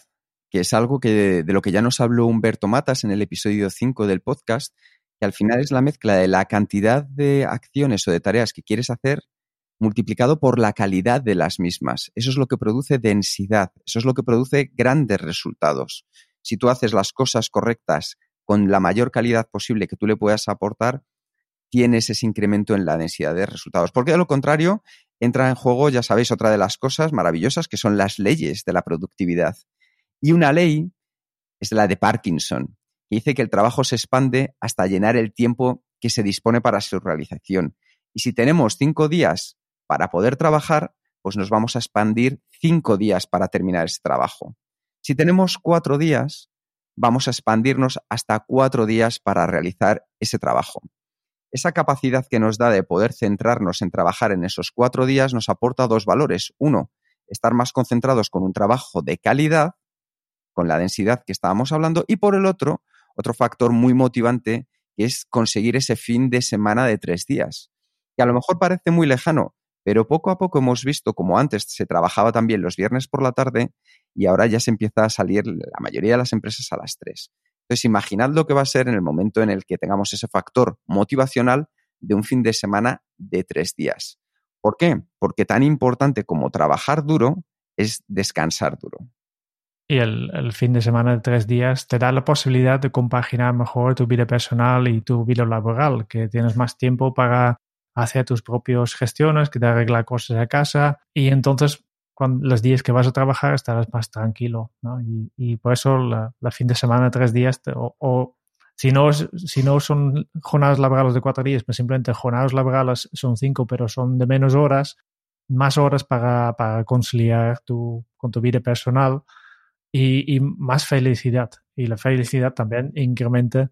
que 0.50 0.60
es 0.60 0.74
algo 0.74 1.00
que 1.00 1.42
de, 1.44 1.52
lo 1.54 1.62
que 1.62 1.72
ya 1.72 1.80
nos 1.80 2.00
habló 2.00 2.26
Humberto 2.26 2.68
Matas 2.68 3.04
en 3.04 3.10
el 3.10 3.22
episodio 3.22 3.70
5 3.70 4.06
del 4.06 4.20
podcast, 4.20 4.74
que 5.18 5.24
al 5.24 5.32
final 5.32 5.60
es 5.60 5.70
la 5.70 5.80
mezcla 5.80 6.14
de 6.16 6.28
la 6.28 6.44
cantidad 6.44 7.04
de 7.04 7.46
acciones 7.46 8.06
o 8.06 8.12
de 8.12 8.20
tareas 8.20 8.52
que 8.52 8.62
quieres 8.62 8.90
hacer 8.90 9.22
multiplicado 9.78 10.40
por 10.40 10.58
la 10.58 10.72
calidad 10.72 11.22
de 11.22 11.34
las 11.34 11.60
mismas. 11.60 12.10
Eso 12.14 12.30
es 12.30 12.36
lo 12.36 12.46
que 12.46 12.56
produce 12.56 12.98
densidad, 12.98 13.72
eso 13.86 13.98
es 13.98 14.04
lo 14.04 14.14
que 14.14 14.22
produce 14.22 14.70
grandes 14.74 15.20
resultados. 15.20 16.06
Si 16.42 16.56
tú 16.56 16.68
haces 16.68 16.92
las 16.92 17.12
cosas 17.12 17.50
correctas 17.50 18.16
con 18.44 18.70
la 18.70 18.80
mayor 18.80 19.10
calidad 19.10 19.48
posible 19.50 19.86
que 19.86 19.96
tú 19.96 20.06
le 20.06 20.16
puedas 20.16 20.48
aportar, 20.48 21.02
tienes 21.70 22.08
ese 22.08 22.26
incremento 22.26 22.74
en 22.74 22.84
la 22.84 22.96
densidad 22.96 23.34
de 23.34 23.46
resultados. 23.46 23.92
Porque 23.92 24.12
de 24.12 24.18
lo 24.18 24.26
contrario, 24.26 24.82
entra 25.20 25.48
en 25.48 25.54
juego, 25.54 25.90
ya 25.90 26.02
sabéis, 26.02 26.30
otra 26.30 26.50
de 26.50 26.58
las 26.58 26.78
cosas 26.78 27.12
maravillosas 27.12 27.68
que 27.68 27.76
son 27.76 27.96
las 27.96 28.18
leyes 28.18 28.64
de 28.64 28.72
la 28.72 28.82
productividad. 28.82 29.56
Y 30.20 30.32
una 30.32 30.52
ley 30.52 30.90
es 31.60 31.72
la 31.72 31.86
de 31.86 31.96
Parkinson, 31.96 32.78
que 33.10 33.16
dice 33.16 33.34
que 33.34 33.42
el 33.42 33.50
trabajo 33.50 33.84
se 33.84 33.96
expande 33.96 34.54
hasta 34.60 34.86
llenar 34.86 35.16
el 35.16 35.32
tiempo 35.32 35.84
que 36.00 36.10
se 36.10 36.22
dispone 36.22 36.60
para 36.60 36.80
su 36.80 36.98
realización. 37.00 37.76
Y 38.14 38.20
si 38.20 38.32
tenemos 38.32 38.76
cinco 38.78 39.08
días 39.08 39.57
para 39.88 40.10
poder 40.10 40.36
trabajar, 40.36 40.94
pues 41.22 41.36
nos 41.36 41.50
vamos 41.50 41.74
a 41.74 41.80
expandir 41.80 42.40
cinco 42.60 42.96
días 42.96 43.26
para 43.26 43.48
terminar 43.48 43.86
ese 43.86 44.00
trabajo. 44.02 44.56
Si 45.02 45.14
tenemos 45.14 45.58
cuatro 45.58 45.98
días, 45.98 46.50
vamos 46.96 47.26
a 47.26 47.32
expandirnos 47.32 47.98
hasta 48.08 48.40
cuatro 48.40 48.86
días 48.86 49.18
para 49.18 49.46
realizar 49.46 50.06
ese 50.20 50.38
trabajo. 50.38 50.82
Esa 51.50 51.72
capacidad 51.72 52.26
que 52.28 52.38
nos 52.38 52.58
da 52.58 52.70
de 52.70 52.82
poder 52.82 53.14
centrarnos 53.14 53.80
en 53.80 53.90
trabajar 53.90 54.32
en 54.32 54.44
esos 54.44 54.70
cuatro 54.70 55.06
días 55.06 55.32
nos 55.32 55.48
aporta 55.48 55.86
dos 55.86 56.04
valores. 56.04 56.52
Uno, 56.58 56.90
estar 57.26 57.54
más 57.54 57.72
concentrados 57.72 58.28
con 58.28 58.42
un 58.42 58.52
trabajo 58.52 59.00
de 59.00 59.16
calidad, 59.16 59.72
con 60.52 60.68
la 60.68 60.78
densidad 60.78 61.22
que 61.24 61.32
estábamos 61.32 61.72
hablando, 61.72 62.04
y 62.06 62.16
por 62.16 62.34
el 62.34 62.44
otro, 62.44 62.82
otro 63.16 63.32
factor 63.32 63.72
muy 63.72 63.94
motivante, 63.94 64.68
que 64.96 65.04
es 65.04 65.24
conseguir 65.24 65.76
ese 65.76 65.96
fin 65.96 66.28
de 66.28 66.42
semana 66.42 66.84
de 66.84 66.98
tres 66.98 67.24
días, 67.26 67.70
que 68.16 68.22
a 68.22 68.26
lo 68.26 68.34
mejor 68.34 68.58
parece 68.58 68.90
muy 68.90 69.06
lejano, 69.06 69.54
pero 69.88 70.06
poco 70.06 70.30
a 70.30 70.36
poco 70.36 70.58
hemos 70.58 70.84
visto 70.84 71.14
como 71.14 71.38
antes 71.38 71.64
se 71.66 71.86
trabajaba 71.86 72.30
también 72.30 72.60
los 72.60 72.76
viernes 72.76 73.08
por 73.08 73.22
la 73.22 73.32
tarde 73.32 73.70
y 74.14 74.26
ahora 74.26 74.44
ya 74.44 74.60
se 74.60 74.70
empieza 74.70 75.06
a 75.06 75.08
salir 75.08 75.46
la 75.46 75.80
mayoría 75.80 76.10
de 76.10 76.18
las 76.18 76.34
empresas 76.34 76.70
a 76.72 76.76
las 76.76 76.98
tres. 76.98 77.32
Entonces, 77.62 77.86
imaginad 77.86 78.28
lo 78.28 78.46
que 78.46 78.52
va 78.52 78.60
a 78.60 78.66
ser 78.66 78.86
en 78.88 78.92
el 78.92 79.00
momento 79.00 79.40
en 79.40 79.48
el 79.48 79.64
que 79.64 79.78
tengamos 79.78 80.12
ese 80.12 80.28
factor 80.28 80.78
motivacional 80.86 81.68
de 82.00 82.14
un 82.14 82.22
fin 82.22 82.42
de 82.42 82.52
semana 82.52 83.02
de 83.16 83.44
tres 83.44 83.76
días. 83.76 84.20
¿Por 84.60 84.76
qué? 84.76 85.00
Porque 85.18 85.46
tan 85.46 85.62
importante 85.62 86.24
como 86.24 86.50
trabajar 86.50 87.06
duro 87.06 87.42
es 87.78 88.04
descansar 88.08 88.78
duro. 88.78 88.98
Y 89.88 90.00
el, 90.00 90.52
fin 90.52 90.74
de 90.74 90.82
semana 90.82 91.12
de 91.12 91.22
tres 91.22 91.46
días 91.46 91.88
te 91.88 91.98
da 91.98 92.12
la 92.12 92.26
posibilidad 92.26 92.78
de 92.78 92.90
compaginar 92.90 93.54
mejor 93.54 93.94
tu 93.94 94.06
vida 94.06 94.26
personal 94.26 94.86
y 94.86 95.00
tu 95.00 95.24
vida 95.24 95.46
laboral, 95.46 96.06
que 96.06 96.28
tienes 96.28 96.58
más 96.58 96.76
tiempo 96.76 97.14
para 97.14 97.62
hacer 98.02 98.24
tus 98.24 98.42
propias 98.42 98.94
gestiones, 98.94 99.50
que 99.50 99.58
te 99.58 99.66
arreglar 99.66 100.04
cosas 100.04 100.38
a 100.38 100.46
casa 100.46 101.00
y 101.12 101.28
entonces 101.28 101.84
cuando, 102.14 102.46
los 102.48 102.62
días 102.62 102.82
que 102.82 102.92
vas 102.92 103.06
a 103.06 103.12
trabajar 103.12 103.54
estarás 103.54 103.92
más 103.92 104.10
tranquilo. 104.10 104.72
Y, 105.36 105.56
por 105.56 105.72
eso 105.72 105.98
la, 105.98 106.50
fin 106.50 106.66
de 106.66 106.74
semana, 106.74 107.10
tres 107.10 107.32
días, 107.32 107.60
o, 107.74 108.36
si, 108.76 108.90
no, 108.90 109.12
si 109.12 109.62
no 109.62 109.80
son 109.80 110.28
jornadas 110.40 110.78
laborales 110.78 111.14
de 111.14 111.20
cuatro 111.20 111.44
días, 111.44 111.64
pues 111.64 111.76
simplemente 111.76 112.12
jornadas 112.12 112.52
laborales 112.52 113.08
son 113.12 113.36
cinco, 113.36 113.66
pero 113.66 113.88
son 113.88 114.18
de 114.18 114.26
menos 114.26 114.54
horas, 114.54 114.96
más 115.48 115.78
horas 115.78 116.04
para, 116.04 116.54
para 116.54 116.84
conciliar 116.84 117.60
tu, 117.60 118.04
con 118.16 118.30
tu 118.30 118.40
vida 118.40 118.60
personal 118.60 119.22
y, 119.92 120.34
y, 120.34 120.40
más 120.40 120.86
felicidad. 120.86 121.50
Y 121.76 121.86
la 121.86 121.96
felicidad 121.96 122.52
también 122.52 122.92
incrementa 122.94 123.70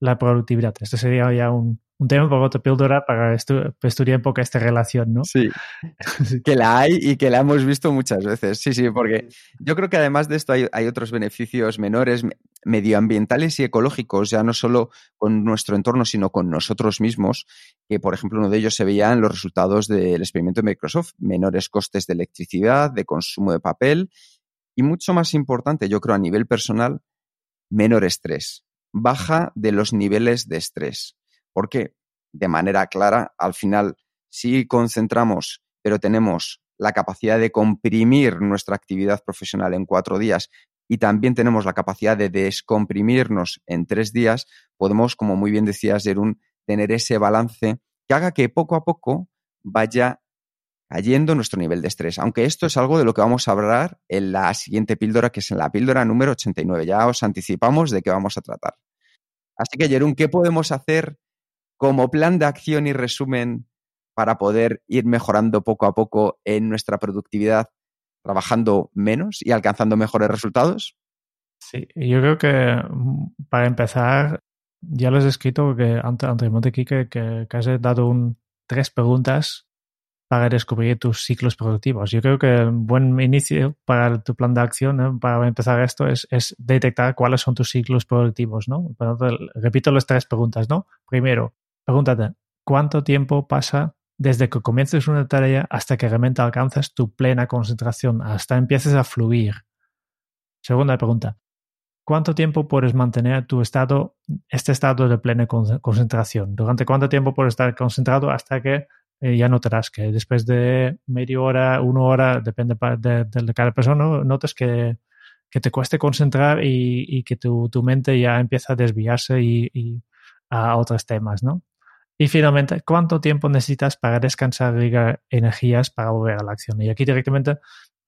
la 0.00 0.18
productividad. 0.18 0.74
Este 0.80 0.96
sería 0.96 1.32
ya 1.32 1.50
un, 1.50 1.80
un 1.98 2.08
tema 2.08 2.28
para 2.28 2.42
otra 2.42 2.60
píldora 2.60 3.04
para 3.06 3.34
estudiar 3.34 4.16
un 4.16 4.22
poco 4.22 4.40
esta 4.40 4.58
relación, 4.58 5.14
¿no? 5.14 5.24
Sí, 5.24 5.48
que 6.44 6.56
la 6.56 6.78
hay 6.78 6.98
y 7.00 7.16
que 7.16 7.30
la 7.30 7.40
hemos 7.40 7.64
visto 7.64 7.92
muchas 7.92 8.24
veces. 8.24 8.58
Sí, 8.60 8.74
sí, 8.74 8.90
porque 8.90 9.28
yo 9.60 9.76
creo 9.76 9.88
que 9.88 9.96
además 9.96 10.28
de 10.28 10.36
esto 10.36 10.52
hay, 10.52 10.66
hay, 10.72 10.86
otros 10.86 11.12
beneficios 11.12 11.78
menores 11.78 12.24
medioambientales 12.64 13.60
y 13.60 13.64
ecológicos, 13.64 14.30
ya 14.30 14.42
no 14.42 14.52
solo 14.54 14.90
con 15.16 15.44
nuestro 15.44 15.76
entorno, 15.76 16.04
sino 16.04 16.30
con 16.30 16.50
nosotros 16.50 17.00
mismos, 17.00 17.46
que 17.88 18.00
por 18.00 18.14
ejemplo 18.14 18.40
uno 18.40 18.50
de 18.50 18.58
ellos 18.58 18.74
se 18.74 18.84
veía 18.84 19.12
en 19.12 19.20
los 19.20 19.30
resultados 19.30 19.86
del 19.86 20.20
experimento 20.20 20.62
de 20.62 20.70
Microsoft, 20.70 21.12
menores 21.18 21.68
costes 21.68 22.06
de 22.06 22.14
electricidad, 22.14 22.90
de 22.90 23.04
consumo 23.04 23.52
de 23.52 23.60
papel 23.60 24.10
y 24.74 24.82
mucho 24.82 25.14
más 25.14 25.34
importante, 25.34 25.88
yo 25.88 26.00
creo 26.00 26.16
a 26.16 26.18
nivel 26.18 26.46
personal, 26.46 27.00
menor 27.70 28.04
estrés, 28.04 28.64
baja 28.92 29.52
de 29.54 29.70
los 29.70 29.92
niveles 29.92 30.48
de 30.48 30.56
estrés 30.56 31.16
porque, 31.54 31.94
de 32.34 32.48
manera 32.48 32.86
clara, 32.88 33.34
al 33.38 33.54
final, 33.54 33.96
si 34.30 34.66
concentramos, 34.66 35.62
pero 35.82 35.98
tenemos 35.98 36.60
la 36.76 36.92
capacidad 36.92 37.38
de 37.38 37.52
comprimir 37.52 38.40
nuestra 38.40 38.76
actividad 38.76 39.22
profesional 39.24 39.72
en 39.72 39.86
cuatro 39.86 40.18
días 40.18 40.50
y 40.88 40.98
también 40.98 41.34
tenemos 41.34 41.64
la 41.64 41.72
capacidad 41.72 42.16
de 42.16 42.28
descomprimirnos 42.28 43.62
en 43.66 43.86
tres 43.86 44.12
días, 44.12 44.46
podemos, 44.76 45.16
como 45.16 45.36
muy 45.36 45.50
bien 45.50 45.64
decías, 45.64 46.04
Jerún, 46.04 46.40
tener 46.66 46.92
ese 46.92 47.16
balance 47.16 47.78
que 48.06 48.14
haga 48.14 48.32
que 48.32 48.48
poco 48.48 48.74
a 48.74 48.84
poco 48.84 49.28
vaya 49.62 50.20
cayendo 50.88 51.34
nuestro 51.34 51.58
nivel 51.58 51.80
de 51.80 51.88
estrés. 51.88 52.18
Aunque 52.18 52.44
esto 52.44 52.66
es 52.66 52.76
algo 52.76 52.98
de 52.98 53.04
lo 53.04 53.14
que 53.14 53.22
vamos 53.22 53.48
a 53.48 53.52
hablar 53.52 53.98
en 54.08 54.32
la 54.32 54.52
siguiente 54.54 54.96
píldora, 54.96 55.30
que 55.30 55.40
es 55.40 55.50
en 55.50 55.58
la 55.58 55.70
píldora 55.70 56.04
número 56.04 56.32
89. 56.32 56.86
Ya 56.86 57.06
os 57.06 57.22
anticipamos 57.22 57.90
de 57.90 58.02
qué 58.02 58.10
vamos 58.10 58.36
a 58.36 58.42
tratar. 58.42 58.74
Así 59.56 59.78
que, 59.78 59.88
Jerún, 59.88 60.14
¿qué 60.14 60.28
podemos 60.28 60.72
hacer 60.72 61.18
como 61.76 62.10
plan 62.10 62.38
de 62.38 62.46
acción 62.46 62.86
y 62.86 62.92
resumen 62.92 63.66
para 64.14 64.38
poder 64.38 64.82
ir 64.86 65.04
mejorando 65.04 65.62
poco 65.62 65.86
a 65.86 65.94
poco 65.94 66.38
en 66.44 66.68
nuestra 66.68 66.98
productividad, 66.98 67.70
trabajando 68.22 68.90
menos 68.94 69.38
y 69.40 69.52
alcanzando 69.52 69.96
mejores 69.96 70.28
resultados? 70.28 70.96
Sí, 71.58 71.88
yo 71.94 72.20
creo 72.20 72.38
que 72.38 72.76
mm, 72.88 73.46
para 73.48 73.66
empezar, 73.66 74.40
ya 74.80 75.10
les 75.10 75.24
he 75.24 75.28
escrito 75.28 75.74
que 75.76 76.00
anteriormente 76.02 76.68
aquí 76.68 76.84
que, 76.84 77.08
que, 77.08 77.46
has 77.50 77.66
dado 77.80 78.06
un, 78.06 78.38
tres 78.66 78.90
preguntas 78.90 79.66
para 80.28 80.48
descubrir 80.48 80.98
tus 80.98 81.24
ciclos 81.24 81.56
productivos. 81.56 82.10
Yo 82.10 82.20
creo 82.20 82.38
que 82.38 82.64
un 82.64 82.86
buen 82.86 83.20
inicio 83.20 83.76
para 83.84 84.22
tu 84.22 84.34
plan 84.34 84.54
de 84.54 84.62
acción, 84.62 85.20
para 85.20 85.46
empezar 85.46 85.80
esto, 85.82 86.06
es, 86.06 86.26
es, 86.30 86.54
detectar 86.58 87.14
cuáles 87.14 87.42
son 87.42 87.54
tus 87.54 87.70
ciclos 87.70 88.04
productivos, 88.04 88.68
¿no? 88.68 88.94
repito 89.54 89.92
las 89.92 90.06
tres 90.06 90.24
preguntas, 90.26 90.68
¿no? 90.68 90.86
Primero, 91.08 91.54
Pregúntate, 91.84 92.34
¿cuánto 92.64 93.04
tiempo 93.04 93.46
pasa 93.46 93.94
desde 94.16 94.48
que 94.48 94.60
comiences 94.60 95.06
una 95.06 95.28
tarea 95.28 95.66
hasta 95.68 95.96
que 95.96 96.08
realmente 96.08 96.40
alcanzas 96.40 96.94
tu 96.94 97.14
plena 97.14 97.46
concentración, 97.46 98.22
hasta 98.22 98.56
empieces 98.56 98.94
a 98.94 99.04
fluir? 99.04 99.54
Segunda 100.62 100.96
pregunta, 100.96 101.36
¿cuánto 102.04 102.34
tiempo 102.34 102.68
puedes 102.68 102.94
mantener 102.94 103.46
tu 103.46 103.60
estado, 103.60 104.16
este 104.48 104.72
estado 104.72 105.08
de 105.08 105.18
plena 105.18 105.46
concentración? 105.46 106.56
¿Durante 106.56 106.86
cuánto 106.86 107.10
tiempo 107.10 107.34
puedes 107.34 107.52
estar 107.52 107.74
concentrado 107.74 108.30
hasta 108.30 108.62
que 108.62 108.86
eh, 109.20 109.36
ya 109.36 109.48
notarás 109.50 109.90
que 109.90 110.10
después 110.10 110.46
de 110.46 110.98
media 111.06 111.40
hora, 111.40 111.82
una 111.82 112.00
hora, 112.00 112.40
depende 112.40 112.76
de, 112.98 113.54
cada 113.54 113.72
persona, 113.72 114.24
notas 114.24 114.54
que, 114.54 114.96
que, 115.50 115.60
te 115.60 115.70
cueste 115.70 115.98
concentrar 115.98 116.60
y, 116.64 117.22
que 117.24 117.36
tu, 117.36 117.70
mente 117.82 118.18
ya 118.18 118.40
empieza 118.40 118.72
a 118.72 118.76
desviarse 118.76 119.42
y 119.42 120.02
a 120.50 120.76
otros 120.76 121.06
temas, 121.06 121.42
¿no? 121.42 121.62
Y 122.18 122.28
finalmente, 122.28 122.80
¿cuánto 122.82 123.20
tiempo 123.20 123.48
necesitas 123.48 123.96
para 123.96 124.20
descansar 124.20 124.80
y 124.82 124.92
energías 125.30 125.90
para 125.90 126.10
volver 126.10 126.38
a 126.40 126.44
la 126.44 126.52
acción? 126.52 126.80
Y 126.80 126.88
aquí 126.88 127.04
directamente, 127.04 127.52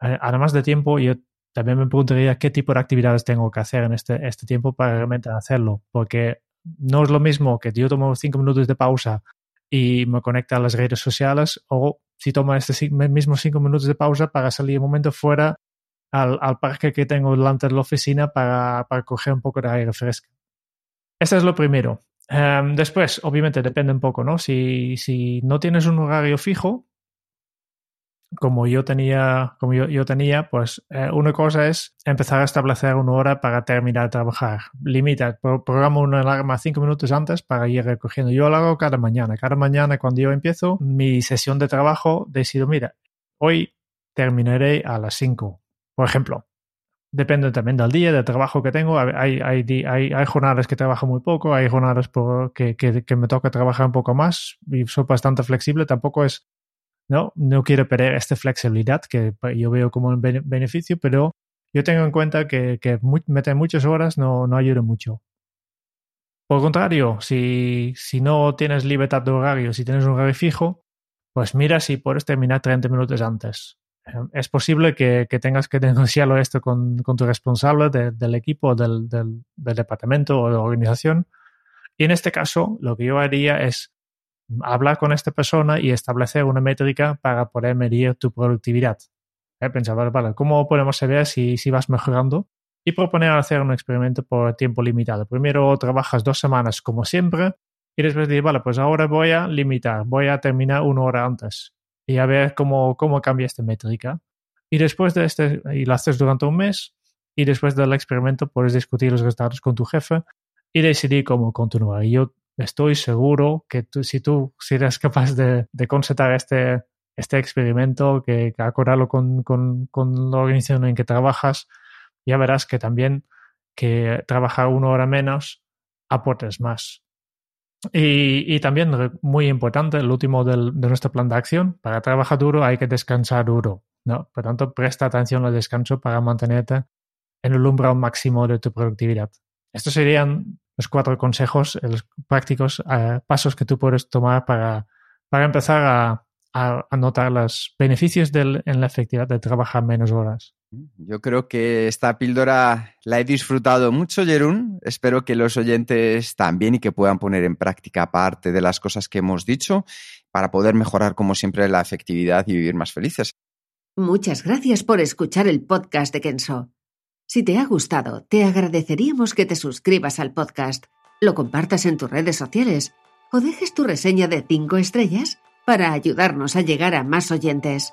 eh, 0.00 0.18
además 0.20 0.52
de 0.52 0.62
tiempo, 0.62 0.98
yo 0.98 1.14
también 1.52 1.78
me 1.78 1.86
preguntaría 1.86 2.38
qué 2.38 2.50
tipo 2.50 2.72
de 2.72 2.80
actividades 2.80 3.24
tengo 3.24 3.50
que 3.50 3.60
hacer 3.60 3.84
en 3.84 3.94
este, 3.94 4.26
este 4.26 4.46
tiempo 4.46 4.74
para 4.74 4.94
realmente 4.94 5.30
hacerlo. 5.30 5.82
Porque 5.90 6.42
no 6.78 7.02
es 7.02 7.10
lo 7.10 7.18
mismo 7.18 7.58
que 7.58 7.72
yo 7.72 7.88
tomo 7.88 8.14
cinco 8.14 8.38
minutos 8.38 8.66
de 8.66 8.74
pausa 8.76 9.22
y 9.70 10.06
me 10.06 10.20
conecto 10.20 10.54
a 10.54 10.60
las 10.60 10.74
redes 10.74 11.00
sociales 11.00 11.64
o 11.68 12.00
si 12.16 12.32
tomo 12.32 12.54
este 12.54 12.90
mismo 12.90 13.36
cinco 13.36 13.60
minutos 13.60 13.86
de 13.86 13.94
pausa 13.94 14.28
para 14.28 14.50
salir 14.50 14.78
un 14.78 14.84
momento 14.86 15.12
fuera 15.12 15.56
al, 16.12 16.38
al 16.40 16.58
parque 16.58 16.92
que 16.92 17.06
tengo 17.06 17.32
delante 17.32 17.68
de 17.68 17.74
la 17.74 17.80
oficina 17.80 18.28
para, 18.28 18.86
para 18.88 19.02
coger 19.02 19.32
un 19.32 19.40
poco 19.40 19.60
de 19.60 19.68
aire 19.68 19.92
fresco. 19.92 20.28
Eso 21.20 21.36
es 21.36 21.42
lo 21.42 21.54
primero. 21.54 22.00
Em, 22.28 22.74
después, 22.74 23.20
obviamente, 23.22 23.62
depende 23.62 23.92
un 23.92 24.00
poco, 24.00 24.24
¿no? 24.24 24.38
Si, 24.38 25.40
no 25.44 25.60
tienes 25.60 25.86
un 25.86 25.98
horario 25.98 26.38
fijo, 26.38 26.86
como 28.38 28.66
yo 28.66 28.84
tenía, 28.84 29.56
como 29.60 29.72
yo, 29.74 29.86
yo 29.86 30.04
tenía, 30.04 30.50
pues 30.50 30.84
eh, 30.90 31.08
una 31.12 31.32
cosa 31.32 31.68
es 31.68 31.94
empezar 32.04 32.40
a 32.40 32.44
establecer 32.44 32.96
una 32.96 33.12
hora 33.12 33.40
para 33.40 33.64
terminar 33.64 34.04
de 34.04 34.10
trabajar. 34.10 34.60
Limita, 34.82 35.38
programa 35.40 36.00
una 36.00 36.20
alarma 36.20 36.58
cinco 36.58 36.80
minutos 36.80 37.12
antes 37.12 37.42
para 37.42 37.68
ir 37.68 37.84
recogiendo. 37.84 38.32
Yo 38.32 38.50
lo 38.50 38.56
hago 38.56 38.78
cada 38.78 38.98
mañana. 38.98 39.36
Cada 39.36 39.56
mañana 39.56 39.98
cuando 39.98 40.20
yo 40.22 40.32
empiezo 40.32 40.76
mi 40.80 41.22
sesión 41.22 41.58
de 41.58 41.68
trabajo, 41.68 42.26
decido, 42.28 42.66
mira, 42.66 42.96
hoy 43.38 43.74
terminaré 44.14 44.82
a 44.84 44.98
las 44.98 45.14
cinco, 45.14 45.62
por 45.94 46.06
ejemplo. 46.06 46.46
Depende 47.16 47.50
también 47.50 47.79
del 47.79 47.90
día, 47.90 48.12
del 48.12 48.26
trabajo 48.26 48.62
que 48.62 48.70
tengo. 48.70 48.98
Hay, 48.98 49.40
hay, 49.40 50.26
jornadas 50.26 50.66
que 50.66 50.76
trabajo 50.76 51.07
muy 51.07 51.20
poco, 51.20 51.55
hay 51.55 51.66
jornadas 51.66 52.11
que, 52.55 53.16
me 53.16 53.26
toca 53.26 53.50
trabajar 53.50 53.87
un 53.87 53.92
poco 53.92 54.14
más 54.14 54.59
y 54.70 54.87
soy 54.87 55.05
bastante 55.05 55.42
flexible. 55.42 55.87
Tampoco 55.87 56.26
es, 56.26 56.46
no, 57.09 57.33
no 57.35 57.62
quiero 57.62 57.88
perder 57.88 58.16
esta 58.16 58.37
flexibilidad 58.37 59.00
que 59.00 59.33
yo 59.57 59.70
veo 59.70 59.90
como 59.90 60.09
un 60.09 60.20
beneficio, 60.20 60.98
pero 60.98 61.33
yo 61.72 61.83
tengo 61.85 62.05
en 62.05 62.11
cuenta 62.11 62.46
que, 62.46 62.79
meter 63.26 63.55
muchas 63.55 63.87
horas 63.87 64.18
no, 64.18 64.46
no 64.46 64.59
ayuda 64.59 64.83
mucho. 64.83 65.22
Por 66.46 66.61
contrario, 66.61 67.16
si, 67.22 67.94
si 67.96 68.20
no 68.20 68.55
tienes 68.57 68.85
libertad 68.85 69.22
de 69.22 69.31
horario, 69.31 69.72
si 69.72 69.87
tienes 69.87 70.05
un 70.05 70.12
horario 70.12 70.35
fijo, 70.35 70.85
pues 71.33 71.55
mira 71.55 71.81
si 71.81 71.96
puedes 71.96 72.26
terminar 72.26 72.61
30 72.61 72.90
minutos 72.90 73.22
antes. 73.22 73.79
Em, 74.06 74.28
es 74.32 74.48
posible 74.48 74.94
que, 74.94 75.26
tengas 75.40 75.68
que 75.68 75.80
denunciarlo 75.80 76.38
esto 76.38 76.60
con, 76.60 76.96
tu 76.96 77.26
responsable 77.26 77.90
del 77.90 78.34
equipo, 78.34 78.74
del, 78.74 79.08
departamento 79.56 80.40
o 80.40 80.50
de 80.50 80.56
organización. 80.56 81.26
Y 81.98 82.04
en 82.04 82.10
este 82.12 82.30
caso, 82.32 82.78
lo 82.80 82.96
que 82.96 83.04
yo 83.04 83.18
haría 83.18 83.62
es 83.62 83.92
hablar 84.62 84.98
con 84.98 85.12
esta 85.12 85.32
persona 85.32 85.80
y 85.80 85.90
establecer 85.90 86.44
una 86.44 86.60
métrica 86.60 87.18
para 87.20 87.48
poder 87.50 87.74
medir 87.74 88.14
tu 88.14 88.32
productividad. 88.32 88.98
¿Eh? 89.60 89.70
Pensar, 89.70 90.10
vale, 90.12 90.34
¿cómo 90.34 90.68
podemos 90.68 90.96
saber 90.96 91.26
si, 91.26 91.56
si 91.56 91.70
vas 91.70 91.88
mejorando? 91.88 92.48
Y 92.84 92.92
proponer 92.92 93.32
hacer 93.32 93.60
un 93.60 93.72
experimento 93.72 94.22
por 94.22 94.54
tiempo 94.54 94.82
limitado. 94.82 95.26
Primero 95.26 95.76
trabajas 95.78 96.22
dos 96.22 96.38
semanas 96.38 96.80
como 96.80 97.04
siempre 97.04 97.54
y 97.96 98.02
después 98.02 98.28
decir, 98.28 98.42
vale, 98.42 98.60
pues 98.60 98.78
ahora 98.78 99.06
voy 99.06 99.32
a 99.32 99.48
limitar, 99.48 100.04
voy 100.06 100.28
a 100.28 100.38
terminar 100.38 100.82
una 100.82 101.02
hora 101.02 101.24
antes 101.24 101.75
y 102.06 102.18
a 102.18 102.26
ver 102.26 102.54
cómo, 102.54 102.96
cómo 102.96 103.20
cambia 103.20 103.46
esta 103.46 103.62
métrica. 103.62 104.20
Y 104.70 104.78
después 104.78 105.14
de 105.14 105.24
este, 105.24 105.62
y 105.74 105.84
lo 105.84 105.94
haces 105.94 106.18
durante 106.18 106.46
un 106.46 106.56
mes 106.56 106.94
y 107.34 107.44
después 107.44 107.76
del 107.76 107.92
experimento 107.92 108.46
puedes 108.46 108.72
discutir 108.72 109.12
los 109.12 109.20
resultados 109.20 109.60
con 109.60 109.74
tu 109.74 109.84
jefe 109.84 110.22
y 110.72 110.80
decidir 110.82 111.24
cómo 111.24 111.52
continuar. 111.52 112.04
Y 112.04 112.12
yo 112.12 112.34
estoy 112.56 112.94
seguro 112.94 113.66
que 113.68 113.82
tú, 113.82 114.02
si 114.02 114.20
tú 114.20 114.54
si 114.58 114.76
eres 114.76 114.98
capaz 114.98 115.34
de, 115.34 115.66
de 115.72 115.88
este, 116.34 116.82
este 117.16 117.38
experimento, 117.38 118.22
que, 118.24 118.52
que 118.56 118.62
acordarlo 118.62 119.08
con, 119.08 119.42
con, 119.42 119.86
con, 119.86 120.30
la 120.30 120.38
organización 120.38 120.86
en 120.86 120.94
que 120.94 121.04
trabajas, 121.04 121.68
ya 122.24 122.36
verás 122.36 122.66
que 122.66 122.78
también 122.78 123.24
que 123.74 124.24
trabajar 124.26 124.68
una 124.68 124.88
hora 124.88 125.06
menos 125.06 125.62
aportes 126.08 126.60
más. 126.60 127.02
Y, 127.92 128.55
y 128.55 128.61
también, 128.61 129.18
muy 129.22 129.49
importante, 129.49 129.99
el 129.99 130.11
último 130.11 130.44
del, 130.44 130.72
de 130.75 130.88
nuestro 130.88 131.12
plan 131.12 131.29
de 131.29 131.37
acción, 131.37 131.79
para 131.81 132.01
trabajar 132.01 132.38
duro 132.38 132.64
hay 132.64 132.79
que 132.79 132.87
descansar 132.87 133.44
duro. 133.44 133.85
¿no? 134.05 134.31
Por 134.33 134.44
tanto, 134.44 134.72
presta 134.72 135.07
atención 135.07 135.44
al 135.44 135.53
descanso 135.53 136.01
para 136.01 136.20
mantenerte 136.20 136.85
en 137.42 137.55
el 137.55 137.66
umbral 137.66 137.96
máximo 137.96 138.49
de 138.49 138.59
tu 138.59 138.72
productividad. 138.72 139.31
Estos 139.72 139.92
serían 139.92 140.59
los 140.77 140.88
cuatro 140.88 141.16
consejos, 141.18 141.79
los 141.83 142.09
prácticos 142.27 142.81
uh, 142.81 143.20
pasos 143.27 143.55
que 143.55 143.64
tú 143.64 143.79
puedes 143.79 144.09
tomar 144.09 144.44
para, 144.44 144.87
para 145.29 145.44
empezar 145.44 145.83
a, 145.85 146.25
a, 146.55 146.87
a 146.90 146.96
notar 146.96 147.31
los 147.31 147.75
beneficios 147.79 148.33
del, 148.33 148.62
en 148.66 148.81
la 148.81 148.87
efectividad 148.87 149.29
de 149.29 149.38
trabajar 149.38 149.85
menos 149.85 150.11
horas. 150.11 150.55
Yo 150.70 151.20
creo 151.20 151.48
que 151.48 151.87
esta 151.87 152.18
píldora 152.18 152.94
la 153.05 153.20
he 153.20 153.24
disfrutado 153.24 153.92
mucho, 153.92 154.24
Jerún. 154.24 154.79
Espero 154.83 155.24
que 155.24 155.37
los 155.37 155.57
oyentes 155.57 156.35
también 156.35 156.74
y 156.74 156.79
que 156.81 156.92
puedan 156.92 157.18
poner 157.18 157.44
en 157.44 157.57
práctica 157.57 158.11
parte 158.11 158.52
de 158.52 158.61
las 158.61 158.81
cosas 158.81 159.09
que 159.09 159.18
hemos 159.18 159.46
dicho 159.46 159.85
para 160.31 160.50
poder 160.50 160.74
mejorar, 160.74 161.14
como 161.14 161.35
siempre, 161.35 161.68
la 161.68 161.81
efectividad 161.81 162.46
y 162.48 162.55
vivir 162.55 162.74
más 162.74 162.92
felices. 162.92 163.35
Muchas 163.96 164.42
gracias 164.42 164.83
por 164.83 165.00
escuchar 165.00 165.48
el 165.48 165.62
podcast 165.62 166.12
de 166.12 166.20
Kenso. 166.20 166.70
Si 167.26 167.42
te 167.42 167.59
ha 167.59 167.64
gustado, 167.64 168.24
te 168.24 168.44
agradeceríamos 168.44 169.35
que 169.35 169.46
te 169.46 169.57
suscribas 169.57 170.20
al 170.20 170.33
podcast, 170.33 170.85
lo 171.20 171.35
compartas 171.35 171.87
en 171.87 171.96
tus 171.96 172.11
redes 172.11 172.37
sociales 172.37 172.92
o 173.33 173.40
dejes 173.40 173.72
tu 173.72 173.85
reseña 173.85 174.29
de 174.29 174.44
5 174.46 174.76
estrellas 174.76 175.38
para 175.64 175.92
ayudarnos 175.92 176.57
a 176.57 176.61
llegar 176.61 176.94
a 176.94 177.02
más 177.02 177.31
oyentes. 177.31 177.92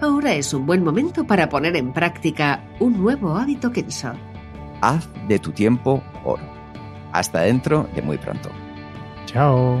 ahora 0.00 0.34
es 0.34 0.52
un 0.52 0.66
buen 0.66 0.82
momento 0.82 1.26
para 1.26 1.48
poner 1.48 1.76
en 1.76 1.92
práctica 1.92 2.62
un 2.80 3.00
nuevo 3.00 3.36
hábito 3.36 3.72
Kenso. 3.72 4.12
Haz 4.80 5.08
de 5.28 5.38
tu 5.38 5.52
tiempo 5.52 6.02
oro. 6.24 6.42
Hasta 7.12 7.40
dentro 7.40 7.88
de 7.94 8.02
muy 8.02 8.18
pronto. 8.18 8.50
Chao. 9.26 9.80